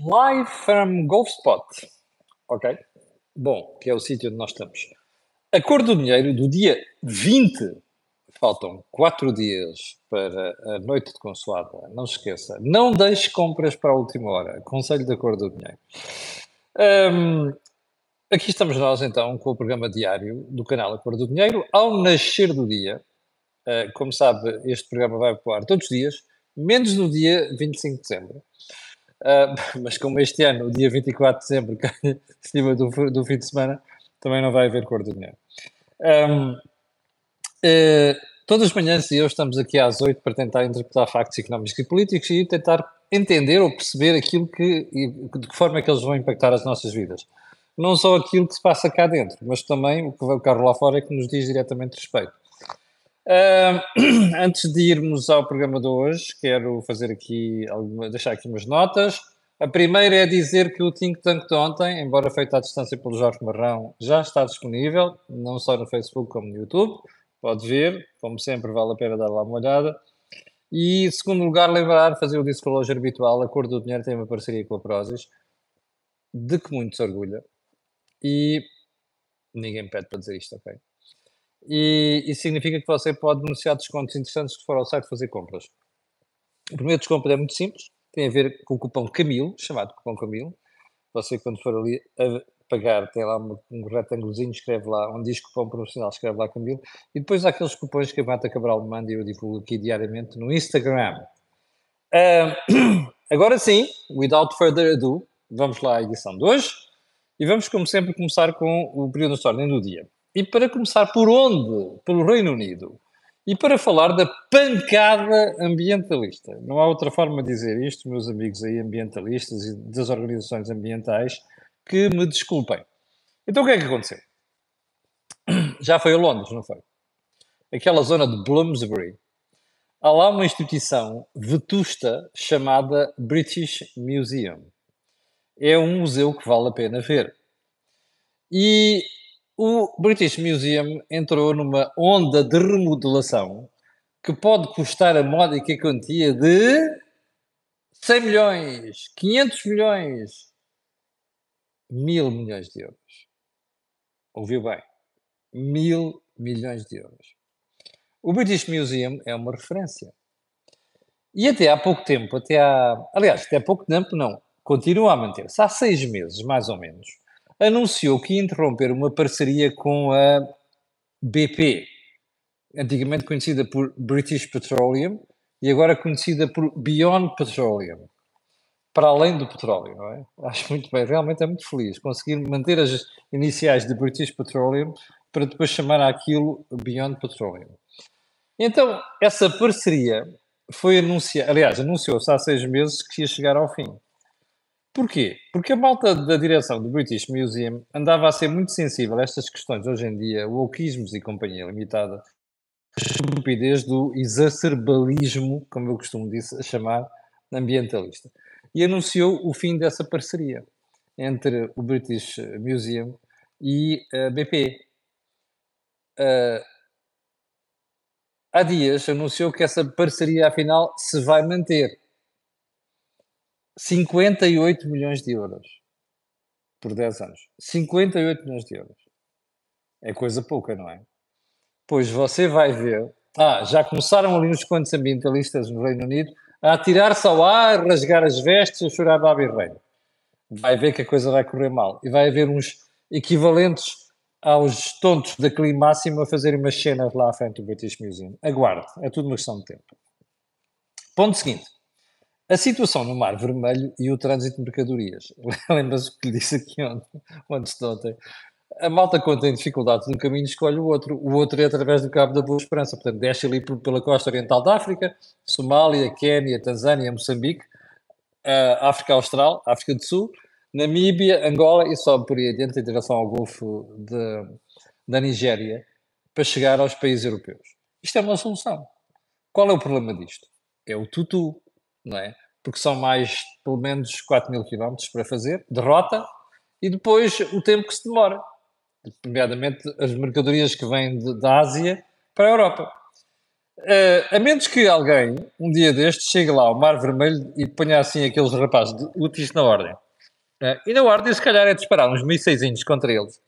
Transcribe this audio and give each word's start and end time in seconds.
Live 0.00 0.48
from 0.48 1.08
Golfspot. 1.08 1.64
Ok? 2.48 2.78
Bom, 3.34 3.76
que 3.80 3.90
é 3.90 3.94
o 3.94 3.98
sítio 3.98 4.28
onde 4.28 4.38
nós 4.38 4.50
estamos. 4.52 4.78
A 5.50 5.60
cor 5.60 5.82
do 5.82 5.96
dinheiro 5.96 6.32
do 6.34 6.48
dia 6.48 6.80
20. 7.02 7.82
Faltam 8.38 8.84
4 8.92 9.32
dias 9.32 9.98
para 10.08 10.54
a 10.76 10.78
noite 10.78 11.12
de 11.12 11.18
consoada. 11.18 11.88
Não 11.92 12.06
se 12.06 12.12
esqueça. 12.12 12.56
Não 12.60 12.92
deixe 12.92 13.28
compras 13.30 13.74
para 13.74 13.90
a 13.90 13.96
última 13.96 14.30
hora. 14.30 14.60
Conselho 14.60 15.04
da 15.04 15.16
cor 15.16 15.36
do 15.36 15.50
dinheiro. 15.50 15.78
Hum, 17.12 17.52
aqui 18.30 18.50
estamos 18.50 18.76
nós 18.76 19.02
então 19.02 19.36
com 19.36 19.50
o 19.50 19.56
programa 19.56 19.90
diário 19.90 20.46
do 20.48 20.62
canal 20.62 20.94
A 20.94 20.98
Cor 20.98 21.16
do 21.16 21.26
Dinheiro. 21.26 21.64
Ao 21.72 22.00
nascer 22.00 22.54
do 22.54 22.68
dia, 22.68 23.02
uh, 23.66 23.92
como 23.94 24.12
sabe, 24.12 24.60
este 24.70 24.88
programa 24.88 25.18
vai 25.18 25.34
voar 25.44 25.64
todos 25.64 25.90
os 25.90 25.96
dias, 25.96 26.22
menos 26.56 26.94
no 26.94 27.10
dia 27.10 27.52
25 27.56 27.96
de 27.96 28.02
dezembro. 28.02 28.42
Uh, 29.22 29.54
mas 29.82 29.98
como 29.98 30.20
este 30.20 30.42
ano, 30.44 30.66
o 30.66 30.70
dia 30.70 30.90
24 30.90 31.40
de 31.40 31.48
dezembro, 31.48 31.76
cai 31.78 31.92
cima 32.40 32.74
do, 32.74 32.88
do 33.10 33.24
fim 33.24 33.38
de 33.38 33.46
semana, 33.46 33.82
também 34.20 34.42
não 34.42 34.52
vai 34.52 34.66
haver 34.66 34.84
cor 34.84 35.02
do 35.02 35.12
dinheiro. 35.12 35.36
Um, 36.00 36.52
uh, 36.52 36.58
eh, 37.62 38.16
todas 38.46 38.68
as 38.68 38.72
manhãs 38.72 39.10
e 39.10 39.16
eu 39.16 39.26
estamos 39.26 39.58
aqui 39.58 39.78
às 39.78 40.00
8 40.00 40.20
para 40.20 40.34
tentar 40.34 40.64
interpretar 40.64 41.08
factos 41.08 41.38
económicos 41.38 41.76
e 41.78 41.84
políticos 41.84 42.30
e 42.30 42.46
tentar 42.46 42.84
entender 43.10 43.60
ou 43.60 43.70
perceber 43.70 44.16
aquilo 44.16 44.46
que, 44.46 44.88
de 44.92 45.48
que 45.48 45.56
forma 45.56 45.78
é 45.78 45.82
que 45.82 45.90
eles 45.90 46.02
vão 46.02 46.14
impactar 46.14 46.52
as 46.52 46.64
nossas 46.64 46.92
vidas. 46.92 47.26
Não 47.76 47.96
só 47.96 48.16
aquilo 48.16 48.46
que 48.46 48.54
se 48.54 48.62
passa 48.62 48.90
cá 48.90 49.06
dentro, 49.06 49.38
mas 49.42 49.62
também 49.62 50.06
o 50.06 50.12
que 50.12 50.24
vai 50.24 50.36
o 50.36 50.40
carro 50.40 50.64
lá 50.64 50.74
fora 50.74 50.98
é 50.98 51.00
que 51.00 51.14
nos 51.14 51.28
diz 51.28 51.46
diretamente 51.46 51.94
respeito. 51.94 52.32
Antes 54.40 54.72
de 54.72 54.90
irmos 54.90 55.28
ao 55.28 55.46
programa 55.46 55.78
de 55.78 55.86
hoje, 55.86 56.28
quero 56.40 56.80
fazer 56.86 57.12
aqui 57.12 57.68
alguma, 57.68 58.08
deixar 58.08 58.32
aqui 58.32 58.48
umas 58.48 58.64
notas. 58.64 59.20
A 59.60 59.68
primeira 59.68 60.16
é 60.16 60.26
dizer 60.26 60.74
que 60.74 60.82
o 60.82 60.90
Think 60.90 61.20
Tank 61.20 61.46
de 61.46 61.54
ontem, 61.54 62.00
embora 62.00 62.30
feito 62.30 62.56
à 62.56 62.60
distância 62.60 62.96
pelo 62.96 63.18
Jorge 63.18 63.38
Marrão, 63.42 63.94
já 64.00 64.22
está 64.22 64.46
disponível, 64.46 65.18
não 65.28 65.58
só 65.58 65.76
no 65.76 65.86
Facebook 65.86 66.30
como 66.30 66.48
no 66.48 66.56
YouTube. 66.56 67.02
Pode 67.38 67.68
ver, 67.68 68.08
como 68.18 68.38
sempre, 68.38 68.72
vale 68.72 68.92
a 68.92 68.96
pena 68.96 69.18
dar 69.18 69.28
lá 69.28 69.42
uma 69.42 69.58
olhada. 69.58 69.94
E, 70.72 71.12
segundo 71.12 71.44
lugar, 71.44 71.70
lembrar, 71.70 72.18
fazer 72.18 72.38
o 72.38 72.44
disclosure 72.44 72.98
habitual, 72.98 73.42
a 73.42 73.48
Cor 73.48 73.68
do 73.68 73.78
Dinheiro 73.78 74.04
tem 74.04 74.14
uma 74.14 74.26
parceria 74.26 74.64
com 74.64 74.76
a 74.76 74.80
Prozis, 74.80 75.28
de 76.32 76.58
que 76.58 76.72
muito 76.72 76.96
se 76.96 77.02
orgulha. 77.02 77.44
E 78.22 78.62
ninguém 79.52 79.82
me 79.82 79.90
pede 79.90 80.08
para 80.08 80.18
dizer 80.18 80.34
isto, 80.34 80.56
ok? 80.56 80.78
E 81.68 82.24
isso 82.26 82.42
significa 82.42 82.80
que 82.80 82.86
você 82.86 83.12
pode 83.12 83.42
beneficiar 83.42 83.74
de 83.74 83.80
descontos 83.80 84.16
interessantes 84.16 84.56
se 84.56 84.64
for 84.64 84.76
ao 84.76 84.86
site 84.86 85.06
fazer 85.06 85.28
compras. 85.28 85.64
O 86.72 86.76
primeiro 86.76 86.98
desconto 86.98 87.28
é 87.28 87.36
muito 87.36 87.52
simples, 87.52 87.90
tem 88.12 88.28
a 88.28 88.30
ver 88.30 88.62
com 88.64 88.74
o 88.74 88.78
cupom 88.78 89.06
Camilo, 89.08 89.54
chamado 89.58 89.94
cupom 89.94 90.16
Camilo. 90.16 90.54
Você, 91.12 91.38
quando 91.38 91.60
for 91.62 91.76
ali 91.76 92.00
a 92.18 92.42
pagar, 92.68 93.10
tem 93.10 93.24
lá 93.24 93.38
um, 93.38 93.58
um 93.70 93.86
retângulozinho, 93.86 94.50
escreve 94.50 94.88
lá, 94.88 95.10
onde 95.14 95.30
diz 95.30 95.40
cupom 95.40 95.68
promocional, 95.68 96.08
escreve 96.08 96.38
lá 96.38 96.48
Camilo. 96.48 96.80
E 97.14 97.20
depois 97.20 97.44
há 97.44 97.50
aqueles 97.50 97.74
cupons 97.74 98.12
que 98.12 98.20
a 98.20 98.24
Mata 98.24 98.48
Cabral 98.48 98.86
manda 98.86 99.10
e 99.10 99.14
eu 99.14 99.24
divulgo 99.24 99.58
aqui 99.58 99.76
diariamente 99.76 100.38
no 100.38 100.50
Instagram. 100.50 101.18
Uh, 102.14 103.12
agora 103.30 103.58
sim, 103.58 103.86
without 104.10 104.56
further 104.56 104.94
ado, 104.94 105.26
vamos 105.50 105.80
lá 105.82 105.98
à 105.98 106.02
edição 106.02 106.36
de 106.36 106.44
hoje. 106.44 106.70
E 107.40 107.46
vamos, 107.46 107.68
como 107.68 107.86
sempre, 107.86 108.14
começar 108.14 108.52
com 108.54 108.90
o 108.94 109.10
período 109.12 109.38
ordem 109.44 109.68
do 109.68 109.80
dia. 109.80 110.08
E 110.34 110.44
para 110.44 110.68
começar 110.68 111.06
por 111.06 111.28
onde? 111.28 112.00
Pelo 112.04 112.26
Reino 112.26 112.52
Unido. 112.52 113.00
E 113.46 113.56
para 113.56 113.78
falar 113.78 114.08
da 114.08 114.26
pancada 114.50 115.56
ambientalista. 115.60 116.54
Não 116.62 116.78
há 116.78 116.86
outra 116.86 117.10
forma 117.10 117.42
de 117.42 117.48
dizer 117.48 117.82
isto, 117.82 118.08
meus 118.08 118.28
amigos 118.28 118.62
aí 118.62 118.78
ambientalistas 118.78 119.64
e 119.64 119.74
das 119.90 120.10
organizações 120.10 120.68
ambientais, 120.68 121.40
que 121.86 122.10
me 122.10 122.26
desculpem. 122.26 122.84
Então 123.46 123.62
o 123.62 123.66
que 123.66 123.72
é 123.72 123.78
que 123.78 123.86
aconteceu? 123.86 124.18
Já 125.80 125.98
foi 125.98 126.12
a 126.12 126.18
Londres, 126.18 126.52
não 126.52 126.62
foi? 126.62 126.78
Aquela 127.72 128.02
zona 128.02 128.26
de 128.26 128.44
Bloomsbury. 128.44 129.16
Há 130.00 130.10
lá 130.10 130.28
uma 130.28 130.44
instituição 130.44 131.26
vetusta 131.34 132.30
chamada 132.36 133.12
British 133.18 133.82
Museum. 133.96 134.70
É 135.58 135.76
um 135.76 136.00
museu 136.00 136.32
que 136.34 136.46
vale 136.46 136.68
a 136.68 136.72
pena 136.72 137.00
ver. 137.00 137.34
E 138.52 139.02
o 139.60 139.92
British 140.00 140.38
Museum 140.38 141.02
entrou 141.10 141.52
numa 141.52 141.92
onda 141.98 142.44
de 142.44 142.56
remodelação 142.56 143.68
que 144.22 144.32
pode 144.32 144.72
custar 144.72 145.16
a 145.16 145.22
módica 145.24 145.76
quantia 145.76 146.32
de 146.32 146.78
100 147.90 148.20
milhões, 148.20 149.08
500 149.16 149.64
milhões, 149.64 150.30
mil 151.90 152.30
milhões 152.30 152.68
de 152.68 152.82
euros. 152.82 153.26
Ouviu 154.32 154.62
bem? 154.62 154.80
Mil 155.52 156.22
milhões 156.38 156.84
de 156.84 156.98
euros. 156.98 157.34
O 158.22 158.32
British 158.32 158.68
Museum 158.68 159.18
é 159.26 159.34
uma 159.34 159.50
referência. 159.50 160.14
E 161.34 161.48
até 161.48 161.68
há 161.68 161.76
pouco 161.76 162.04
tempo, 162.04 162.36
até 162.36 162.60
há. 162.60 162.96
Aliás, 163.12 163.44
até 163.44 163.56
há 163.56 163.60
pouco 163.60 163.84
tempo 163.84 164.14
não, 164.14 164.40
continua 164.62 165.14
a 165.14 165.16
manter-se. 165.16 165.60
Há 165.60 165.68
seis 165.68 166.08
meses, 166.08 166.44
mais 166.44 166.68
ou 166.68 166.78
menos, 166.78 167.08
anunciou 167.60 168.20
que 168.20 168.34
ia 168.34 168.42
interromper 168.42 168.92
uma 168.92 169.10
parceria 169.12 169.74
com 169.74 170.12
a 170.12 170.40
BP, 171.20 171.86
antigamente 172.76 173.24
conhecida 173.24 173.64
por 173.64 173.92
British 173.96 174.46
Petroleum 174.46 175.20
e 175.60 175.70
agora 175.70 175.96
conhecida 175.96 176.46
por 176.46 176.72
Beyond 176.78 177.34
Petroleum, 177.36 178.08
para 178.94 179.08
além 179.08 179.36
do 179.36 179.48
petróleo, 179.48 179.96
não 179.96 180.12
é? 180.12 180.24
Acho 180.44 180.72
muito 180.72 180.88
bem, 180.90 181.04
realmente 181.04 181.42
é 181.42 181.46
muito 181.46 181.68
feliz 181.68 181.98
conseguir 181.98 182.36
manter 182.36 182.78
as 182.78 183.04
iniciais 183.32 183.86
de 183.86 183.94
British 183.94 184.30
Petroleum 184.30 184.94
para 185.32 185.46
depois 185.46 185.70
chamar 185.70 186.00
aquilo 186.00 186.64
Beyond 186.70 187.18
Petroleum. 187.20 187.74
Então, 188.58 189.00
essa 189.22 189.50
parceria 189.50 190.24
foi 190.72 190.98
anunciada, 190.98 191.50
aliás, 191.50 191.80
anunciou-se 191.80 192.30
há 192.30 192.38
seis 192.38 192.64
meses 192.64 193.02
que 193.02 193.22
ia 193.22 193.26
chegar 193.26 193.56
ao 193.56 193.72
fim. 193.72 193.86
Porquê? 194.92 195.36
Porque 195.52 195.72
a 195.72 195.76
malta 195.76 196.14
da 196.14 196.36
direção 196.36 196.82
do 196.82 196.88
British 196.88 197.28
Museum 197.28 197.84
andava 197.94 198.28
a 198.28 198.32
ser 198.32 198.48
muito 198.48 198.72
sensível 198.72 199.18
a 199.18 199.22
estas 199.22 199.48
questões 199.48 199.86
hoje 199.86 200.06
em 200.06 200.16
dia, 200.16 200.48
wokeismos 200.48 201.14
e 201.14 201.20
companhia 201.20 201.66
limitada, 201.66 202.22
estupidez 202.96 203.84
do 203.84 204.12
exacerbalismo, 204.14 205.66
como 205.70 205.90
eu 205.90 205.96
costumo 205.96 206.28
dizer, 206.28 206.62
chamar, 206.64 207.08
ambientalista. 207.52 208.30
E 208.74 208.84
anunciou 208.84 209.46
o 209.46 209.54
fim 209.54 209.78
dessa 209.78 210.04
parceria 210.04 210.64
entre 211.16 211.70
o 211.74 211.82
British 211.82 212.38
Museum 212.60 213.18
e 213.60 214.04
a 214.12 214.30
BP. 214.30 214.80
Uh, 216.18 216.64
há 218.52 218.62
dias 218.62 219.08
anunciou 219.08 219.52
que 219.52 219.62
essa 219.62 219.84
parceria, 219.84 220.48
afinal, 220.48 220.92
se 220.96 221.20
vai 221.24 221.46
manter 221.46 221.98
58 223.78 224.88
milhões 224.88 225.22
de 225.22 225.32
euros 225.32 225.66
por 226.80 226.94
10 226.94 227.20
anos. 227.20 227.40
58 227.60 228.44
milhões 228.44 228.64
de 228.64 228.76
euros. 228.76 228.96
É 230.02 230.12
coisa 230.12 230.42
pouca, 230.42 230.74
não 230.74 230.90
é? 230.90 231.00
Pois 231.86 232.10
você 232.10 232.48
vai 232.48 232.72
ver. 232.72 233.14
Ah, 233.36 233.64
já 233.64 233.84
começaram 233.84 234.36
ali 234.36 234.48
uns 234.48 234.64
quantos 234.64 234.92
ambientalistas 234.92 235.70
no 235.70 235.82
Reino 235.82 236.04
Unido 236.04 236.32
a 236.60 236.74
atirar-se 236.74 237.26
ao 237.26 237.42
ar, 237.42 237.86
rasgar 237.86 238.24
as 238.24 238.40
vestes 238.40 238.80
e 238.80 238.86
a 238.86 238.90
chorar 238.90 239.18
Babi 239.18 239.46
Rei. 239.46 239.70
Vai 240.50 240.76
ver 240.76 240.92
que 240.92 241.02
a 241.02 241.06
coisa 241.06 241.30
vai 241.30 241.44
correr 241.44 241.68
mal. 241.68 242.00
E 242.02 242.10
vai 242.10 242.28
haver 242.28 242.48
uns 242.48 242.78
equivalentes 243.10 244.08
aos 244.42 244.98
tontos 245.00 245.36
da 245.36 245.50
máximo 245.74 246.20
a 246.22 246.26
fazerem 246.26 246.58
umas 246.58 246.80
cenas 246.80 247.12
lá 247.14 247.30
à 247.30 247.32
frente 247.32 247.60
do 247.60 247.66
British 247.66 247.98
Museum. 248.00 248.36
Aguarde, 248.42 248.86
é 249.02 249.10
tudo 249.10 249.28
uma 249.28 249.36
questão 249.36 249.58
de 249.58 249.66
tempo. 249.66 249.96
Ponto 251.14 251.36
seguinte. 251.36 251.64
A 252.50 252.56
situação 252.56 253.04
no 253.04 253.14
Mar 253.14 253.36
Vermelho 253.36 253.92
e 253.98 254.10
o 254.10 254.16
trânsito 254.16 254.56
de 254.56 254.62
mercadorias. 254.62 255.34
Lembra-se 255.68 256.08
o 256.08 256.12
que 256.18 256.30
lhe 256.30 256.38
disse 256.38 256.56
aqui 256.56 256.82
ontem, 256.82 257.20
antes 257.50 257.78
de 257.78 257.84
ontem. 257.84 258.16
A 258.80 258.88
malta, 258.88 259.20
quando 259.20 259.40
tem 259.40 259.52
dificuldades 259.52 260.08
no 260.08 260.16
caminho, 260.16 260.44
escolhe 260.44 260.78
o 260.78 260.86
outro. 260.86 261.16
O 261.16 261.34
outro 261.34 261.60
é 261.60 261.66
através 261.66 262.00
do 262.00 262.10
Cabo 262.10 262.32
da 262.32 262.40
Boa 262.40 262.56
Esperança. 262.56 262.96
Portanto, 262.96 263.18
desce 263.18 263.46
ali 263.46 263.60
pela 263.60 264.00
costa 264.00 264.30
oriental 264.30 264.62
da 264.62 264.76
África, 264.76 265.14
Somália, 265.44 266.14
Quénia, 266.14 266.62
Tanzânia, 266.62 267.12
Moçambique, 267.12 267.64
África 268.80 269.12
Austral, 269.12 269.62
África 269.66 269.94
do 269.94 270.02
Sul, 270.02 270.32
Namíbia, 270.72 271.46
Angola 271.46 271.86
e 271.88 271.96
sobe 271.96 272.24
por 272.24 272.38
aí 272.38 272.48
adiante 272.48 272.78
em 272.78 272.84
direção 272.84 273.16
ao 273.16 273.28
Golfo 273.28 273.94
de, 273.98 274.58
da 275.06 275.20
Nigéria 275.20 275.84
para 276.32 276.44
chegar 276.44 276.80
aos 276.80 276.94
países 276.94 277.24
europeus. 277.24 277.76
Isto 278.02 278.18
é 278.18 278.20
uma 278.22 278.36
solução. 278.36 278.86
Qual 279.52 279.68
é 279.68 279.72
o 279.72 279.78
problema 279.78 280.14
disto? 280.14 280.46
É 280.86 280.96
o 280.96 281.06
tutu 281.06 281.60
não 282.04 282.18
é? 282.18 282.34
Porque 282.62 282.78
são 282.78 282.94
mais, 282.94 283.42
pelo 283.64 283.76
menos, 283.76 284.20
4 284.22 284.50
mil 284.50 284.64
quilómetros 284.64 285.08
para 285.10 285.24
fazer, 285.24 285.64
de 285.70 285.80
rota, 285.80 286.24
e 286.82 286.90
depois 286.90 287.40
o 287.52 287.62
tempo 287.62 287.86
que 287.88 287.94
se 287.94 288.08
demora, 288.08 288.40
nomeadamente 289.24 289.82
as 289.98 290.12
mercadorias 290.14 290.74
que 290.74 290.86
vêm 290.86 291.18
de, 291.18 291.40
da 291.40 291.60
Ásia 291.60 292.02
para 292.34 292.46
a 292.46 292.50
Europa. 292.50 292.92
Uh, 293.78 294.34
a 294.34 294.38
menos 294.40 294.66
que 294.66 294.88
alguém, 294.88 295.36
um 295.58 295.70
dia 295.70 295.92
destes, 295.92 296.26
chegue 296.26 296.50
lá 296.50 296.64
ao 296.64 296.78
Mar 296.78 297.00
Vermelho 297.00 297.52
e 297.56 297.66
ponha 297.66 298.00
assim 298.00 298.24
aqueles 298.24 298.52
rapazes 298.52 298.94
úteis 299.14 299.52
na 299.52 299.62
ordem. 299.62 299.92
Uh, 299.92 300.78
e 300.86 300.92
na 300.92 301.04
ordem, 301.04 301.32
se 301.32 301.40
calhar, 301.40 301.66
é 301.66 301.74
disparar 301.74 302.10
uns 302.10 302.24
mísseis 302.24 302.82
contra 302.84 303.12
eles 303.12 303.40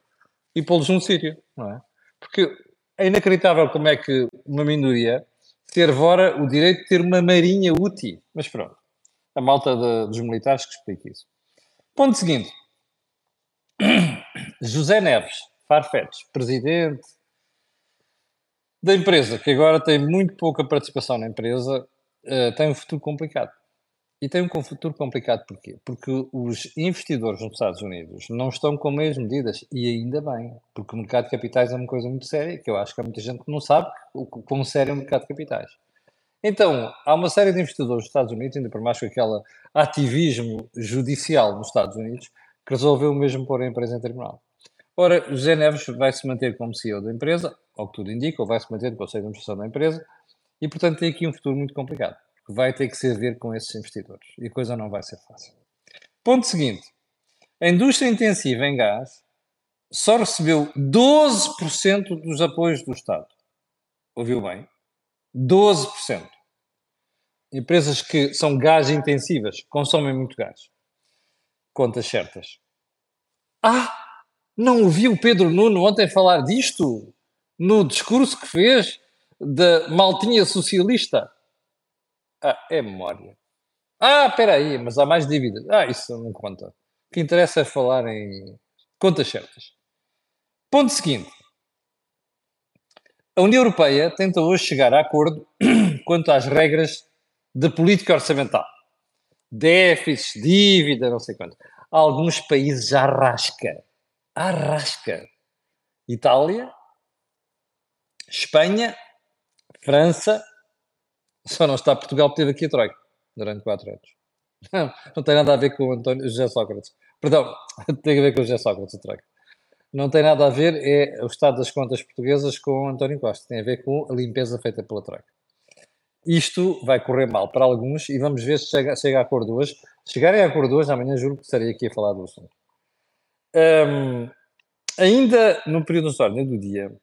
e 0.54 0.62
pô-los 0.62 0.88
num 0.88 1.00
sítio, 1.00 1.36
não 1.56 1.70
é? 1.72 1.80
Porque 2.20 2.48
é 2.96 3.06
inacreditável 3.06 3.68
como 3.70 3.88
é 3.88 3.96
que 3.96 4.28
uma 4.46 4.64
minoria 4.64 5.24
se 5.72 5.82
arvora 5.82 6.42
o 6.42 6.48
direito 6.48 6.82
de 6.82 6.88
ter 6.88 7.00
uma 7.00 7.22
marinha 7.22 7.72
útil. 7.72 8.20
Mas 8.34 8.48
pronto, 8.48 8.76
a 9.34 9.40
malta 9.40 9.76
de, 9.76 10.06
dos 10.08 10.20
militares 10.20 10.66
que 10.66 10.72
explica 10.72 11.10
isso. 11.10 11.26
Ponto 11.94 12.16
seguinte. 12.16 12.50
José 14.60 15.00
Neves, 15.00 15.36
Farfetch, 15.68 16.24
presidente 16.32 17.02
da 18.82 18.94
empresa, 18.94 19.38
que 19.38 19.50
agora 19.50 19.82
tem 19.82 19.98
muito 19.98 20.34
pouca 20.36 20.66
participação 20.66 21.18
na 21.18 21.26
empresa, 21.26 21.86
uh, 22.24 22.54
tem 22.56 22.70
um 22.70 22.74
futuro 22.74 23.00
complicado. 23.00 23.50
E 24.22 24.28
tem 24.28 24.42
um 24.42 24.62
futuro 24.62 24.92
complicado 24.92 25.46
porquê? 25.46 25.78
Porque 25.82 26.10
os 26.30 26.70
investidores 26.76 27.40
nos 27.40 27.52
Estados 27.52 27.80
Unidos 27.80 28.26
não 28.28 28.50
estão 28.50 28.76
com 28.76 28.90
meias 28.90 29.16
medidas, 29.16 29.64
e 29.72 29.88
ainda 29.88 30.20
bem, 30.20 30.54
porque 30.74 30.94
o 30.94 30.98
mercado 30.98 31.24
de 31.24 31.30
capitais 31.30 31.72
é 31.72 31.76
uma 31.76 31.86
coisa 31.86 32.06
muito 32.06 32.26
séria, 32.26 32.58
que 32.58 32.70
eu 32.70 32.76
acho 32.76 32.94
que 32.94 33.00
há 33.00 33.04
muita 33.04 33.20
gente 33.20 33.42
que 33.42 33.50
não 33.50 33.60
sabe 33.60 33.90
o 34.12 34.26
quão 34.26 34.62
sério 34.62 34.90
é 34.90 34.92
o 34.92 34.96
mercado 34.96 35.22
de 35.22 35.28
capitais. 35.28 35.70
Então, 36.42 36.92
há 37.06 37.14
uma 37.14 37.30
série 37.30 37.52
de 37.52 37.60
investidores 37.60 38.02
nos 38.02 38.06
Estados 38.06 38.32
Unidos, 38.32 38.56
ainda 38.56 38.68
por 38.68 38.82
mais 38.82 39.00
com 39.00 39.06
aquele 39.06 39.40
ativismo 39.74 40.68
judicial 40.76 41.56
nos 41.56 41.68
Estados 41.68 41.96
Unidos, 41.96 42.30
que 42.66 42.74
resolveu 42.74 43.14
mesmo 43.14 43.46
pôr 43.46 43.62
a 43.62 43.66
empresa 43.66 43.96
em 43.96 44.00
tribunal. 44.00 44.42
Ora, 44.96 45.24
José 45.30 45.56
Neves 45.56 45.86
vai 45.86 46.12
se 46.12 46.26
manter 46.26 46.58
como 46.58 46.74
CEO 46.74 47.00
da 47.00 47.10
empresa, 47.10 47.56
ao 47.76 47.88
que 47.88 47.94
tudo 47.94 48.10
indica, 48.10 48.42
ou 48.42 48.46
vai 48.46 48.60
se 48.60 48.70
manter 48.70 48.90
no 48.90 48.98
Conselho 48.98 49.22
de 49.22 49.28
Administração 49.28 49.56
da 49.56 49.66
empresa, 49.66 50.04
e 50.60 50.68
portanto 50.68 50.98
tem 50.98 51.10
aqui 51.10 51.26
um 51.26 51.32
futuro 51.32 51.56
muito 51.56 51.72
complicado, 51.72 52.16
que 52.29 52.29
vai 52.52 52.72
ter 52.72 52.88
que 52.88 52.96
ser 52.96 53.18
ver 53.18 53.38
com 53.38 53.54
esses 53.54 53.74
investidores, 53.74 54.26
e 54.38 54.46
a 54.46 54.50
coisa 54.50 54.76
não 54.76 54.90
vai 54.90 55.02
ser 55.02 55.18
fácil. 55.28 55.54
Ponto 56.22 56.46
seguinte: 56.46 56.86
a 57.60 57.68
indústria 57.68 58.08
intensiva 58.08 58.66
em 58.66 58.76
gás 58.76 59.22
só 59.92 60.16
recebeu 60.16 60.72
12% 60.74 62.20
dos 62.22 62.40
apoios 62.40 62.82
do 62.84 62.92
Estado. 62.92 63.26
Ouviu 64.14 64.40
bem? 64.40 64.68
12%. 65.34 66.28
Empresas 67.52 68.00
que 68.00 68.32
são 68.32 68.56
gás 68.56 68.90
intensivas, 68.90 69.62
consomem 69.68 70.14
muito 70.14 70.36
gás. 70.36 70.70
Contas 71.72 72.06
certas. 72.06 72.58
Ah! 73.62 73.96
Não 74.56 74.82
ouviu 74.82 75.12
o 75.12 75.18
Pedro 75.18 75.48
Nuno 75.48 75.86
ontem 75.86 76.08
falar 76.08 76.42
disto? 76.42 77.14
No 77.58 77.82
discurso 77.82 78.38
que 78.38 78.46
fez 78.46 79.00
da 79.40 79.88
maltinha 79.88 80.44
socialista? 80.44 81.30
Ah, 82.42 82.58
é 82.70 82.80
memória. 82.82 83.36
Ah, 84.00 84.26
espera 84.26 84.54
aí, 84.54 84.78
mas 84.78 84.98
há 84.98 85.04
mais 85.04 85.26
dívidas. 85.26 85.68
Ah, 85.68 85.86
isso 85.86 86.16
não 86.22 86.32
conta. 86.32 86.68
O 86.68 87.14
que 87.14 87.20
interessa 87.20 87.60
é 87.60 87.64
falar 87.64 88.06
em 88.06 88.58
contas 88.98 89.28
certas. 89.28 89.74
Ponto 90.70 90.90
seguinte. 90.90 91.30
A 93.36 93.42
União 93.42 93.62
Europeia 93.62 94.14
tenta 94.14 94.40
hoje 94.40 94.64
chegar 94.64 94.92
a 94.94 95.00
acordo 95.00 95.46
quanto 96.04 96.30
às 96.32 96.46
regras 96.46 97.06
de 97.54 97.68
política 97.70 98.14
orçamental. 98.14 98.64
Déficits, 99.50 100.40
dívida, 100.42 101.10
não 101.10 101.18
sei 101.18 101.34
quanto. 101.34 101.56
Alguns 101.90 102.40
países 102.40 102.88
já 102.88 103.04
rasca 103.04 103.82
arrasca. 104.34 105.28
Itália, 106.08 106.72
Espanha, 108.28 108.96
França, 109.84 110.42
só 111.46 111.66
não 111.66 111.74
está 111.74 111.96
Portugal, 111.96 112.32
teve 112.34 112.50
aqui 112.50 112.66
a 112.66 112.68
Troika 112.68 112.96
durante 113.36 113.62
quatro 113.62 113.88
anos. 113.90 114.20
Não, 115.16 115.22
tem 115.22 115.34
nada 115.34 115.54
a 115.54 115.56
ver 115.56 115.74
com 115.74 115.88
o 115.88 115.92
António 115.94 116.28
José 116.28 116.46
Sócrates. 116.48 116.92
Perdão, 117.18 117.50
tem 118.02 118.18
a 118.18 118.22
ver 118.22 118.34
com 118.34 118.42
o 118.42 118.44
José 118.44 118.58
Sócrates, 118.58 118.94
a 118.94 118.98
Troika. 118.98 119.24
Não 119.92 120.10
tem 120.10 120.22
nada 120.22 120.46
a 120.46 120.50
ver, 120.50 120.74
é 120.76 121.22
o 121.22 121.26
estado 121.26 121.56
das 121.56 121.70
contas 121.70 122.02
portuguesas 122.02 122.58
com 122.58 122.70
o 122.70 122.88
António 122.88 123.18
Costa. 123.18 123.48
Tem 123.48 123.60
a 123.60 123.64
ver 123.64 123.82
com 123.82 124.06
a 124.10 124.14
limpeza 124.14 124.58
feita 124.60 124.82
pela 124.82 125.02
Troika. 125.02 125.24
Isto 126.26 126.84
vai 126.84 127.02
correr 127.02 127.26
mal 127.26 127.50
para 127.50 127.64
alguns 127.64 128.08
e 128.10 128.18
vamos 128.18 128.44
ver 128.44 128.58
se 128.58 128.66
chega, 128.66 128.94
chega 128.94 129.18
a 129.18 129.22
acordo 129.22 129.54
hoje. 129.54 129.74
Se 130.04 130.12
chegarem 130.14 130.42
a 130.42 130.46
acordo 130.46 130.76
hoje, 130.76 130.92
amanhã 130.92 131.16
juro 131.16 131.36
que 131.36 131.42
estarei 131.42 131.70
aqui 131.70 131.86
a 131.86 131.94
falar 131.94 132.12
do 132.12 132.24
assunto. 132.24 132.50
Um, 133.56 134.28
ainda 134.98 135.62
no 135.66 135.84
período 135.84 136.12
de 136.12 136.22
ordem 136.22 136.46
do 136.46 136.58
dia, 136.58 136.94